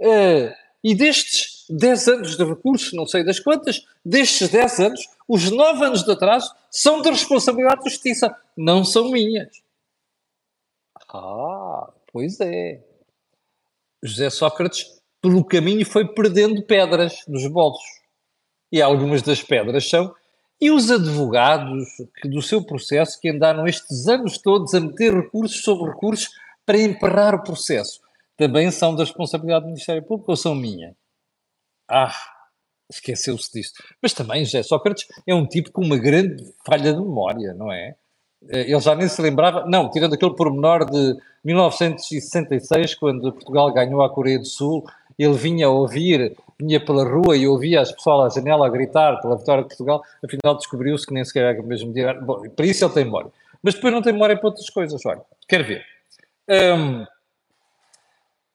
Uh, 0.00 0.52
e 0.82 0.94
destes 0.94 1.66
10 1.68 2.08
anos 2.08 2.36
de 2.36 2.44
recursos, 2.44 2.92
não 2.92 3.06
sei 3.06 3.22
das 3.22 3.38
quantas, 3.38 3.86
destes 4.04 4.48
10 4.48 4.80
anos, 4.80 5.08
os 5.28 5.50
9 5.50 5.84
anos 5.84 6.02
de 6.02 6.10
atraso 6.10 6.52
são 6.70 7.02
de 7.02 7.10
responsabilidade 7.10 7.82
da 7.82 7.90
Justiça, 7.90 8.36
não 8.56 8.84
são 8.84 9.10
minhas. 9.10 9.48
Ah, 11.12 11.92
pois 12.12 12.40
é. 12.40 12.82
José 14.02 14.30
Sócrates, 14.30 14.86
pelo 15.20 15.44
caminho, 15.44 15.84
foi 15.84 16.06
perdendo 16.06 16.62
pedras 16.62 17.24
nos 17.28 17.46
bolsos. 17.46 17.84
E 18.72 18.80
algumas 18.80 19.20
das 19.20 19.42
pedras 19.42 19.88
são. 19.88 20.14
E 20.60 20.70
os 20.70 20.90
advogados 20.90 21.88
que, 22.20 22.28
do 22.28 22.40
seu 22.40 22.64
processo 22.64 23.20
que 23.20 23.28
andaram 23.28 23.66
estes 23.66 24.06
anos 24.06 24.38
todos 24.38 24.74
a 24.74 24.80
meter 24.80 25.12
recursos 25.12 25.62
sobre 25.62 25.90
recursos 25.90 26.28
para 26.64 26.78
emperrar 26.78 27.34
o 27.34 27.42
processo 27.42 28.00
também 28.40 28.70
são 28.70 28.96
da 28.96 29.04
responsabilidade 29.04 29.66
do 29.66 29.68
Ministério 29.68 30.02
Público 30.02 30.30
ou 30.30 30.36
são 30.36 30.54
minha? 30.54 30.96
Ah, 31.86 32.14
esqueceu-se 32.90 33.52
disto. 33.52 33.84
Mas 34.00 34.14
também 34.14 34.46
José 34.46 34.62
Sócrates 34.62 35.06
é 35.26 35.34
um 35.34 35.46
tipo 35.46 35.70
com 35.70 35.82
uma 35.82 35.98
grande 35.98 36.42
falha 36.64 36.94
de 36.94 36.98
memória, 36.98 37.52
não 37.52 37.70
é? 37.70 37.96
Eh, 38.48 38.70
ele 38.70 38.80
já 38.80 38.94
nem 38.94 39.06
se 39.08 39.20
lembrava, 39.20 39.66
não, 39.66 39.90
tirando 39.90 40.14
aquele 40.14 40.34
pormenor 40.34 40.90
de 40.90 41.18
1966, 41.44 42.94
quando 42.94 43.30
Portugal 43.30 43.70
ganhou 43.74 44.02
a 44.02 44.08
Coreia 44.08 44.38
do 44.38 44.46
Sul, 44.46 44.86
ele 45.18 45.34
vinha 45.34 45.68
ouvir, 45.68 46.34
vinha 46.58 46.82
pela 46.82 47.04
rua 47.04 47.36
e 47.36 47.46
ouvia 47.46 47.82
as 47.82 47.92
pessoas 47.92 48.32
à 48.32 48.40
janela 48.40 48.66
a 48.66 48.70
gritar 48.70 49.20
pela 49.20 49.36
vitória 49.36 49.64
de 49.64 49.68
Portugal, 49.68 50.02
afinal 50.24 50.56
descobriu-se 50.56 51.06
que 51.06 51.12
nem 51.12 51.26
sequer 51.26 51.56
era 51.56 51.62
mesmo 51.62 51.92
dia. 51.92 52.14
Bom, 52.14 52.48
para 52.48 52.64
isso 52.64 52.82
ele 52.86 52.94
tem 52.94 53.04
memória. 53.04 53.30
Mas 53.62 53.74
depois 53.74 53.92
não 53.92 54.00
tem 54.00 54.14
memória 54.14 54.34
para 54.34 54.48
outras 54.48 54.70
coisas. 54.70 55.04
Olha, 55.04 55.20
quer 55.46 55.62
ver? 55.62 55.84
Um, 56.48 57.04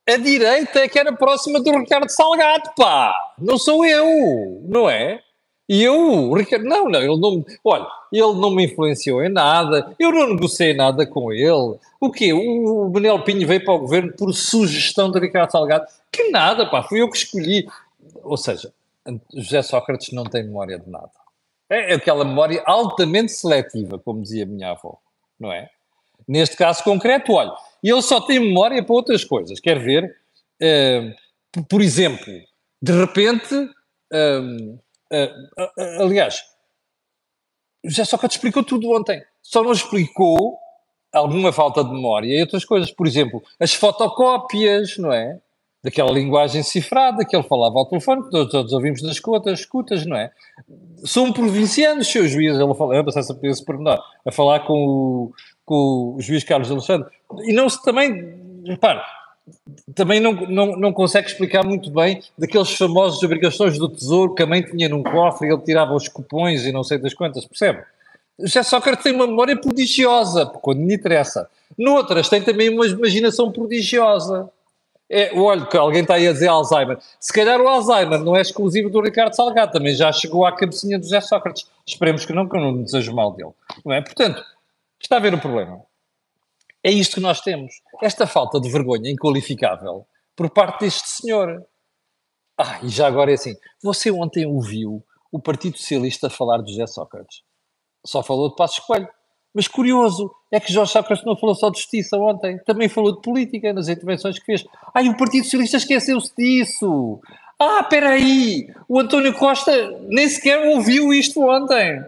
a 0.08 0.18
direita 0.18 0.80
é 0.80 0.88
que 0.88 1.00
era 1.00 1.12
próxima 1.14 1.60
do 1.60 1.72
Ricardo 1.72 2.10
Salgado, 2.10 2.72
pá! 2.78 3.14
Não 3.40 3.58
sou 3.58 3.86
eu, 3.86 4.62
não 4.68 4.90
é? 4.90 5.22
E 5.68 5.84
eu, 5.84 6.32
Ricardo, 6.34 6.64
não, 6.66 6.88
não, 6.88 7.00
ele 7.00 7.20
não, 7.20 7.44
olha, 7.64 7.88
ele 8.12 8.34
não 8.40 8.52
me 8.52 8.66
influenciou 8.66 9.24
em 9.24 9.30
nada, 9.30 9.96
eu 9.98 10.12
não 10.12 10.30
negociei 10.30 10.76
nada 10.76 11.08
com 11.08 11.34
ele. 11.34 11.80
O 12.00 12.12
quê? 12.12 12.32
O, 12.34 12.86
o 12.86 12.90
Benel 12.90 13.24
Pinho 13.24 13.48
veio 13.48 13.66
para 13.66 13.74
o 13.74 13.80
governo 13.80 14.14
por 14.14 14.32
sugestão 14.32 15.10
de 15.10 15.20
Ricardo 15.20 15.52
Salgado? 15.52 15.86
Que 16.12 16.30
nada, 16.30 16.70
pá, 16.70 16.84
fui 16.84 17.02
eu 17.02 17.10
que 17.10 17.18
escolhi. 17.18 17.68
Ou 18.24 18.38
seja, 18.38 18.72
José 19.34 19.64
Sócrates 19.64 20.14
não 20.14 20.24
tem 20.24 20.44
memória 20.44 20.78
de 20.78 20.88
nada. 20.88 21.10
É 21.68 21.96
aquela 21.96 22.24
memória 22.24 22.62
altamente 22.64 23.32
seletiva, 23.32 23.98
como 23.98 24.22
dizia 24.22 24.44
a 24.44 24.48
minha 24.48 24.70
avó, 24.70 25.00
não 25.40 25.52
é? 25.52 25.68
Neste 26.28 26.56
caso 26.56 26.84
concreto, 26.84 27.34
olha, 27.34 27.54
ele 27.90 28.02
só 28.02 28.22
tem 28.22 28.40
memória 28.40 28.84
para 28.84 28.96
outras 28.96 29.24
coisas. 29.24 29.60
Quer 29.60 29.80
ver? 29.80 30.16
Uh, 30.62 31.64
por 31.70 31.82
exemplo, 31.82 32.34
de 32.82 32.92
repente, 32.92 33.56
uh, 33.56 34.74
uh, 34.76 36.02
aliás, 36.02 36.42
já 37.86 38.04
só 38.06 38.18
que 38.18 38.28
te 38.28 38.32
explicou 38.32 38.64
tudo 38.64 38.90
ontem. 38.92 39.24
Só 39.42 39.64
não 39.64 39.72
explicou 39.72 40.58
alguma 41.14 41.52
falta 41.52 41.84
de 41.84 41.92
memória 41.92 42.36
e 42.36 42.42
outras 42.42 42.66
coisas. 42.66 42.92
Por 42.92 43.08
exemplo, 43.08 43.44
as 43.60 43.74
fotocópias, 43.74 44.98
não 44.98 45.14
é? 45.14 45.40
Daquela 45.84 46.12
linguagem 46.12 46.64
cifrada 46.64 47.24
que 47.24 47.36
ele 47.36 47.48
falava 47.48 47.78
ao 47.78 47.88
telefone, 47.88 48.24
que 48.24 48.32
todos, 48.32 48.52
todos 48.52 48.74
ouvimos 48.74 49.04
nas 49.04 49.14
escutas, 49.14 49.60
escutas, 49.60 50.06
não 50.06 50.18
é? 50.18 50.32
São 51.04 51.32
provincianos, 51.32 52.08
seus 52.08 52.32
juízes, 52.32 52.60
ele 52.60 52.74
falou, 52.74 52.96
eu 52.96 53.06
passei 53.06 53.36
pormenor, 53.64 54.04
a 54.26 54.32
falar 54.32 54.62
com 54.62 54.74
o, 54.74 55.34
com 55.66 56.16
o 56.16 56.22
juiz 56.22 56.44
Carlos 56.44 56.72
Alexandre. 56.72 57.10
E 57.44 57.54
não 57.54 57.68
se 57.70 57.82
também, 57.84 58.62
repare, 58.66 59.02
também 59.94 60.20
não, 60.20 60.34
não, 60.34 60.76
não 60.76 60.94
consegue 60.94 61.28
explicar 61.28 61.64
muito 61.64 61.92
bem 61.92 62.22
daqueles 62.38 62.76
famosos 62.76 63.22
obrigações 63.24 63.78
do 63.78 63.90
Tesouro 63.90 64.34
que 64.34 64.44
a 64.44 64.48
mãe 64.48 64.62
tinha 64.62 64.90
num 64.90 65.04
cofre 65.04 65.48
e 65.48 65.52
ele 65.52 65.62
tirava 65.62 65.94
os 65.94 66.08
cupões 66.08 66.66
e 66.66 66.72
não 66.72 66.84
sei 66.84 66.98
das 66.98 67.14
quantas, 67.14 67.46
percebe? 67.46 67.84
Já 68.40 68.64
Sócrates 68.64 69.04
tem 69.04 69.14
uma 69.14 69.28
memória 69.28 69.56
prodigiosa, 69.56 70.46
quando 70.46 70.86
lhe 70.86 70.94
interessa. 70.94 71.50
Noutras 71.78 72.28
tem 72.28 72.42
também 72.42 72.70
uma 72.70 72.86
imaginação 72.86 73.52
prodigiosa. 73.52 74.50
É, 75.10 75.32
olha, 75.40 75.66
que 75.66 75.78
alguém 75.78 76.02
está 76.02 76.16
aí 76.16 76.28
a 76.28 76.34
dizer 76.34 76.48
Alzheimer. 76.48 76.98
Se 77.20 77.32
calhar 77.32 77.62
o 77.62 77.68
Alzheimer 77.68 78.20
não 78.20 78.36
é 78.36 78.42
exclusivo 78.42 78.90
do 78.90 79.02
Ricardo 79.02 79.36
Salgado, 79.36 79.72
também 79.72 79.94
já 79.94 80.12
chegou 80.12 80.46
à 80.46 80.52
cabecinha 80.52 80.98
do 80.98 81.04
José 81.04 81.22
Sócrates. 81.22 81.68
Esperemos 81.86 82.26
que 82.26 82.34
não, 82.34 82.50
que 82.50 82.58
eu 82.58 82.62
não 82.62 82.82
desejo 82.82 83.14
mal 83.14 83.32
dele. 83.32 83.52
Não 83.86 83.94
é? 83.94 84.02
Portanto, 84.02 84.44
está 85.02 85.18
a 85.18 85.20
ver 85.20 85.34
o 85.34 85.40
problema. 85.42 85.82
É 86.84 86.92
isto 86.92 87.16
que 87.16 87.22
nós 87.22 87.42
temos. 87.42 87.74
Esta 88.02 88.28
falta 88.28 88.60
de 88.60 88.70
vergonha 88.70 89.10
inqualificável 89.10 90.06
por 90.36 90.50
parte 90.50 90.82
deste 90.82 91.08
senhor. 91.08 91.66
Ah, 92.58 92.80
e 92.84 92.90
já 92.90 93.08
agora 93.08 93.32
é 93.32 93.34
assim. 93.34 93.56
Você 93.82 94.12
ontem 94.12 94.46
ouviu 94.46 95.04
o 95.32 95.40
Partido 95.40 95.78
Socialista 95.78 96.30
falar 96.30 96.62
de 96.62 96.72
José 96.72 96.88
Sócrates. 96.88 97.42
Só 98.06 98.22
falou 98.22 98.50
de 98.50 98.56
Passos 98.56 98.80
Coelho. 98.80 99.10
Mas 99.56 99.70
curioso 99.70 100.30
é 100.52 100.60
que 100.60 100.72
Jorge 100.72 100.92
Sócrates 100.92 101.26
não 101.26 101.38
falou 101.38 101.56
só 101.56 101.70
de 101.70 101.78
justiça 101.78 102.18
ontem, 102.18 102.60
também 102.66 102.90
falou 102.90 103.16
de 103.16 103.22
política 103.22 103.72
nas 103.72 103.88
intervenções 103.88 104.38
que 104.38 104.46
fez. 104.46 104.66
Ai, 104.94 105.08
o 105.08 105.16
Partido 105.16 105.46
Socialista 105.46 105.78
esqueceu-se 105.78 106.36
disso. 106.38 107.22
Ah, 107.58 107.80
espera 107.80 108.10
aí, 108.10 108.68
o 108.88 109.00
António 109.00 109.34
Costa 109.34 109.72
nem 110.10 110.28
sequer 110.28 110.60
ouviu 110.68 111.14
isto 111.14 111.42
ontem. 111.42 112.04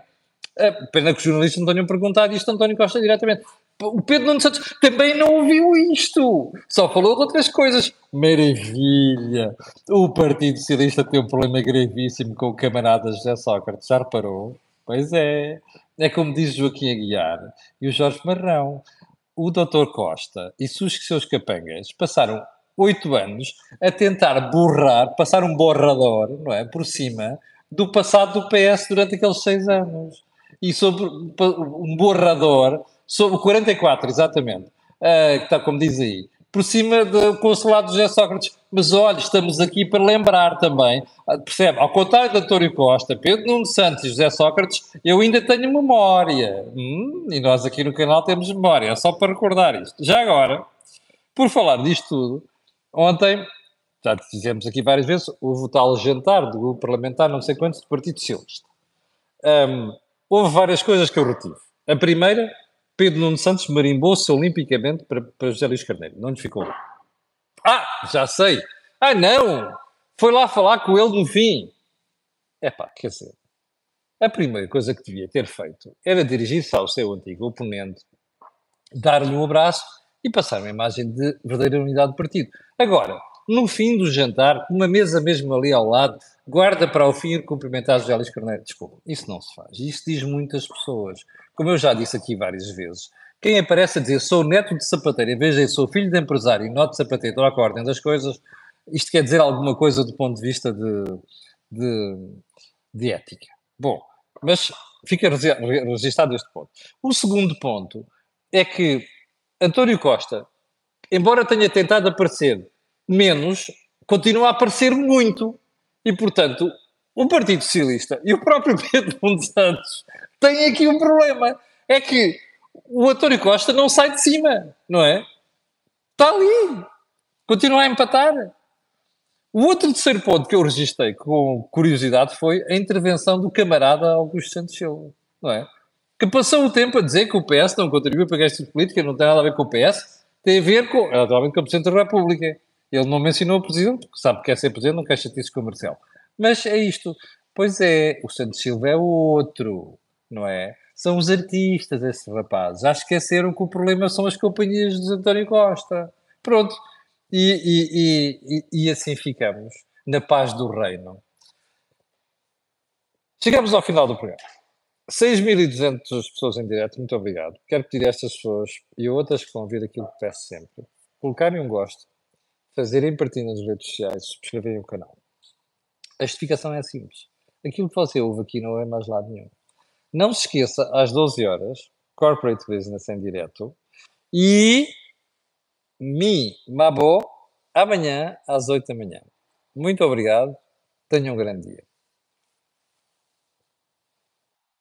É, 0.59 0.71
pena 0.91 1.13
que 1.13 1.19
os 1.19 1.23
jornalistas 1.23 1.59
não 1.59 1.71
tenham 1.71 1.85
perguntado 1.85 2.33
isto 2.33 2.49
a 2.49 2.53
António 2.53 2.75
Costa 2.75 2.99
diretamente. 2.99 3.43
O 3.81 4.01
Pedro 4.01 4.27
Nuno 4.27 4.41
Santos 4.41 4.75
também 4.81 5.15
não 5.15 5.35
ouviu 5.35 5.75
isto, 5.91 6.51
só 6.67 6.91
falou 6.91 7.15
de 7.15 7.21
outras 7.21 7.47
coisas. 7.47 7.93
Maravilha! 8.11 9.55
O 9.89 10.09
Partido 10.09 10.57
Socialista 10.57 11.03
tem 11.03 11.19
um 11.19 11.27
problema 11.27 11.61
gravíssimo 11.61 12.33
com 12.33 12.47
o 12.47 12.55
camarada 12.55 13.11
José 13.11 13.35
Sócrates, 13.35 13.87
já 13.87 13.99
reparou? 13.99 14.55
Pois 14.85 15.13
é. 15.13 15.59
É 15.99 16.09
como 16.09 16.33
diz 16.33 16.53
Joaquim 16.53 16.91
Aguiar 16.91 17.39
e 17.81 17.87
o 17.87 17.91
Jorge 17.91 18.19
Marrão. 18.25 18.81
O 19.35 19.51
Dr. 19.51 19.91
Costa 19.93 20.53
e 20.59 20.65
os 20.65 21.05
seus 21.05 21.25
capangas 21.25 21.91
passaram 21.91 22.43
oito 22.75 23.15
anos 23.15 23.55
a 23.81 23.91
tentar 23.91 24.39
borrar, 24.51 25.15
passar 25.15 25.43
um 25.43 25.55
borrador, 25.55 26.29
não 26.39 26.53
é, 26.53 26.65
por 26.65 26.85
cima 26.85 27.37
do 27.71 27.91
passado 27.91 28.39
do 28.39 28.47
PS 28.47 28.87
durante 28.89 29.15
aqueles 29.15 29.43
seis 29.43 29.67
anos. 29.67 30.23
E 30.61 30.73
sobre 30.73 31.05
um 31.05 31.95
borrador, 31.95 32.83
sobre 33.05 33.37
44, 33.39 34.09
exatamente, 34.09 34.65
uh, 34.65 35.39
que 35.39 35.43
está 35.43 35.59
como 35.59 35.77
diz 35.77 35.99
aí, 35.99 36.27
por 36.51 36.63
cima 36.63 37.05
do 37.05 37.37
consulado 37.37 37.91
José 37.91 38.07
Sócrates. 38.07 38.57
Mas 38.71 38.91
olha, 38.91 39.19
estamos 39.19 39.59
aqui 39.59 39.85
para 39.85 40.03
lembrar 40.03 40.57
também, 40.57 41.03
ah, 41.27 41.37
percebe? 41.37 41.79
Ao 41.79 41.89
contrário 41.89 42.31
de 42.31 42.37
António 42.39 42.73
Costa, 42.73 43.15
Pedro 43.15 43.45
Nuno 43.45 43.65
Santos 43.65 44.03
e 44.03 44.09
José 44.09 44.29
Sócrates, 44.29 44.91
eu 45.05 45.21
ainda 45.21 45.39
tenho 45.39 45.71
memória. 45.71 46.65
Hum, 46.75 47.27
e 47.31 47.39
nós 47.39 47.65
aqui 47.65 47.83
no 47.83 47.93
canal 47.93 48.23
temos 48.23 48.51
memória, 48.51 48.95
só 48.95 49.11
para 49.11 49.29
recordar 49.33 49.81
isto. 49.81 50.03
Já 50.03 50.21
agora, 50.21 50.65
por 51.35 51.49
falar 51.49 51.77
disto 51.83 52.09
tudo, 52.09 52.43
ontem, 52.91 53.45
já 54.03 54.15
dizemos 54.15 54.65
aqui 54.65 54.81
várias 54.81 55.05
vezes, 55.05 55.27
houve 55.39 55.63
o 55.63 55.69
tal 55.69 55.95
jantar 55.97 56.49
do 56.49 56.59
grupo 56.59 56.79
parlamentar, 56.79 57.29
não 57.29 57.41
sei 57.41 57.55
quantos, 57.55 57.81
do 57.81 57.87
Partido 57.87 58.19
Socialista. 58.19 58.67
Um, 59.45 59.93
houve 60.29 60.53
várias 60.53 60.81
coisas 60.83 61.09
que 61.09 61.19
eu 61.19 61.25
retive. 61.25 61.55
A 61.87 61.95
primeira 61.95 62.51
Pedro 62.97 63.19
Nuno 63.19 63.37
Santos 63.37 63.67
marimbou-se 63.67 64.29
olimpicamente 64.31 65.05
para, 65.05 65.21
para 65.21 65.51
José 65.51 65.67
Luís 65.67 65.83
Carneiro. 65.83 66.19
Não 66.19 66.31
lhe 66.31 66.41
ficou. 66.41 66.67
Ah, 67.63 67.85
já 68.11 68.25
sei. 68.25 68.59
Ah, 68.99 69.13
não! 69.13 69.71
Foi 70.19 70.31
lá 70.31 70.47
falar 70.47 70.79
com 70.79 70.97
ele 70.97 71.19
no 71.19 71.25
fim. 71.25 71.71
É 72.59 72.71
pá, 72.71 72.91
quer 72.95 73.09
dizer, 73.09 73.31
a 74.19 74.27
primeira 74.27 74.67
coisa 74.67 74.95
que 74.95 75.03
devia 75.03 75.27
ter 75.29 75.45
feito 75.45 75.95
era 76.03 76.25
dirigir-se 76.25 76.75
ao 76.75 76.87
seu 76.87 77.13
antigo 77.13 77.45
oponente, 77.45 78.03
dar-lhe 78.91 79.35
um 79.35 79.43
abraço 79.43 79.85
e 80.23 80.31
passar 80.31 80.59
uma 80.59 80.69
imagem 80.69 81.11
de 81.11 81.37
verdadeira 81.45 81.83
unidade 81.83 82.13
do 82.13 82.15
partido. 82.15 82.49
Agora, 82.79 83.21
no 83.47 83.67
fim 83.67 83.97
do 83.97 84.11
jantar, 84.11 84.65
uma 84.69 84.87
mesa 84.87 85.21
mesmo 85.21 85.53
ali 85.53 85.71
ao 85.71 85.87
lado, 85.87 86.17
guarda 86.47 86.87
para 86.87 87.07
o 87.07 87.13
fim 87.13 87.41
cumprimentar 87.41 87.99
José 87.99 88.15
Luís 88.15 88.29
Carneiro. 88.29 88.63
Desculpa, 88.63 88.97
isso 89.05 89.29
não 89.29 89.39
se 89.39 89.53
faz. 89.55 89.79
Isso 89.79 90.03
diz 90.05 90.23
muitas 90.23 90.67
pessoas. 90.67 91.21
Como 91.55 91.69
eu 91.69 91.77
já 91.77 91.93
disse 91.93 92.17
aqui 92.17 92.35
várias 92.35 92.69
vezes, 92.71 93.09
quem 93.41 93.59
aparece 93.59 93.99
a 93.99 94.01
dizer 94.01 94.19
sou 94.19 94.43
neto 94.43 94.75
de 94.75 94.85
sapateiro, 94.85 95.31
em 95.31 95.37
vez 95.37 95.55
de 95.55 95.67
sou 95.67 95.87
filho 95.87 96.09
de 96.09 96.19
empresário 96.19 96.65
e 96.65 96.69
não 96.69 96.89
de 96.89 96.95
sapateiro, 96.95 97.39
estou 97.39 97.45
à 97.45 97.63
ordem 97.63 97.83
das 97.83 97.99
coisas, 97.99 98.39
isto 98.91 99.11
quer 99.11 99.23
dizer 99.23 99.39
alguma 99.39 99.75
coisa 99.75 100.03
do 100.03 100.13
ponto 100.13 100.35
de 100.35 100.41
vista 100.41 100.73
de, 100.73 101.03
de, 101.71 102.17
de 102.93 103.11
ética. 103.11 103.47
Bom, 103.77 104.01
mas 104.41 104.71
fica 105.05 105.29
registado 105.29 106.35
este 106.35 106.51
ponto. 106.51 106.69
O 107.01 107.13
segundo 107.13 107.57
ponto 107.59 108.05
é 108.51 108.65
que 108.65 109.05
António 109.61 109.99
Costa, 109.99 110.45
embora 111.11 111.45
tenha 111.45 111.69
tentado 111.69 112.09
aparecer 112.09 112.67
menos, 113.07 113.71
continua 114.05 114.47
a 114.47 114.51
aparecer 114.51 114.91
muito. 114.91 115.59
E, 116.03 116.15
portanto, 116.15 116.71
o 117.15 117.27
Partido 117.27 117.63
Socialista 117.63 118.21
e 118.23 118.33
o 118.33 118.39
próprio 118.39 118.75
Pedro 118.91 119.17
Nunes 119.21 119.47
Santos 119.47 120.05
têm 120.39 120.65
aqui 120.65 120.87
um 120.87 120.99
problema. 120.99 121.59
É 121.87 121.99
que 121.99 122.39
o 122.85 123.09
António 123.09 123.39
Costa 123.39 123.73
não 123.73 123.89
sai 123.89 124.11
de 124.11 124.21
cima, 124.21 124.75
não 124.87 125.03
é? 125.03 125.25
Está 126.11 126.29
ali. 126.29 126.85
Continua 127.47 127.81
a 127.81 127.87
empatar. 127.87 128.33
O 129.51 129.63
outro 129.63 129.91
terceiro 129.91 130.19
ponto 130.19 130.47
que 130.47 130.55
eu 130.55 130.61
registrei 130.61 131.13
com 131.13 131.67
curiosidade 131.71 132.35
foi 132.35 132.63
a 132.69 132.75
intervenção 132.75 133.39
do 133.39 133.49
camarada 133.49 134.07
Augusto 134.11 134.51
Santos 134.51 134.75
Silva, 134.75 135.11
não 135.41 135.49
é? 135.49 135.67
Que 136.19 136.27
passou 136.27 136.65
o 136.65 136.69
tempo 136.69 136.99
a 136.99 137.01
dizer 137.01 137.27
que 137.27 137.37
o 137.37 137.43
PS 137.43 137.75
não 137.77 137.89
contribui 137.89 138.27
para 138.27 138.45
a 138.45 138.71
política, 138.71 139.01
não 139.01 139.15
tem 139.15 139.25
nada 139.25 139.39
a 139.39 139.43
ver 139.43 139.55
com 139.55 139.63
o 139.63 139.69
PS, 139.69 140.25
tem 140.43 140.59
a 140.59 140.61
ver 140.61 140.89
com, 140.89 141.09
naturalmente, 141.09 141.53
com 141.53 141.61
o 141.61 141.63
Presidente 141.63 141.91
da 141.91 142.03
República. 142.03 142.59
Ele 142.91 143.07
não 143.07 143.19
mencionou 143.19 143.59
o 143.59 143.61
Presidente, 143.61 144.07
porque 144.07 144.19
sabe 144.19 144.39
que 144.39 144.45
quer 144.45 144.57
ser 144.57 144.69
Presidente, 144.69 144.95
não 144.95 145.03
quer 145.03 145.17
chatice 145.17 145.51
comercial. 145.51 145.99
Mas 146.37 146.65
é 146.65 146.77
isto. 146.77 147.15
Pois 147.53 147.81
é, 147.81 148.19
o 148.23 148.29
Santos 148.29 148.61
Silva 148.61 148.89
é 148.89 148.95
o 148.95 149.03
outro, 149.03 149.97
não 150.29 150.47
é? 150.47 150.75
São 150.95 151.17
os 151.17 151.29
artistas, 151.29 152.03
esses 152.03 152.27
rapazes. 152.27 152.81
Já 152.81 152.91
esqueceram 152.91 153.53
que 153.53 153.63
o 153.63 153.67
problema 153.67 154.09
são 154.09 154.25
as 154.25 154.37
companhias 154.37 154.99
de 154.99 155.13
António 155.13 155.45
Costa. 155.45 156.13
Pronto. 156.41 156.75
E, 157.31 157.51
e, 157.63 158.61
e, 158.71 158.85
e 158.85 158.89
assim 158.89 159.15
ficamos, 159.15 159.73
na 160.05 160.21
paz 160.21 160.53
do 160.53 160.69
reino. 160.69 161.21
Chegamos 163.43 163.73
ao 163.73 163.81
final 163.81 164.07
do 164.07 164.15
programa. 164.15 164.41
6.200 165.11 165.99
pessoas 166.09 166.57
em 166.57 166.67
direto, 166.67 166.97
muito 166.97 167.15
obrigado. 167.15 167.55
Quero 167.67 167.83
pedir 167.85 168.05
a 168.05 168.09
estas 168.09 168.33
pessoas 168.33 168.69
e 168.97 169.07
outras 169.07 169.43
que 169.45 169.53
vão 169.53 169.67
vir 169.67 169.83
aquilo 169.83 170.07
que 170.07 170.19
peço 170.19 170.47
sempre: 170.47 170.85
colocarem 171.19 171.61
um 171.61 171.67
gosto, 171.67 172.05
fazerem 172.77 173.17
partilha 173.17 173.47
nas 173.47 173.59
redes 173.59 173.87
sociais, 173.87 174.27
subscreverem 174.27 174.79
o 174.79 174.83
canal. 174.83 175.17
A 176.21 176.25
justificação 176.27 176.71
é 176.75 176.83
simples. 176.83 177.27
Aquilo 177.65 177.89
que 177.89 177.95
você 177.95 178.21
ouve 178.21 178.41
aqui 178.43 178.61
não 178.61 178.79
é 178.79 178.85
mais 178.85 179.07
lado 179.07 179.27
nenhum. 179.29 179.49
Não 180.13 180.31
se 180.31 180.41
esqueça, 180.41 180.87
às 180.93 181.11
12 181.11 181.43
horas, 181.47 181.79
Corporate 182.15 182.63
Business 182.67 183.09
em 183.09 183.19
direto 183.19 183.75
e 184.31 184.87
Mi 185.99 186.55
Mabo 186.67 187.27
amanhã 187.73 188.37
às 188.47 188.69
8 188.69 188.85
da 188.85 188.93
manhã. 188.93 189.21
Muito 189.75 190.03
obrigado. 190.03 190.55
Tenham 191.09 191.33
um 191.33 191.37
grande 191.37 191.69
dia. 191.69 191.83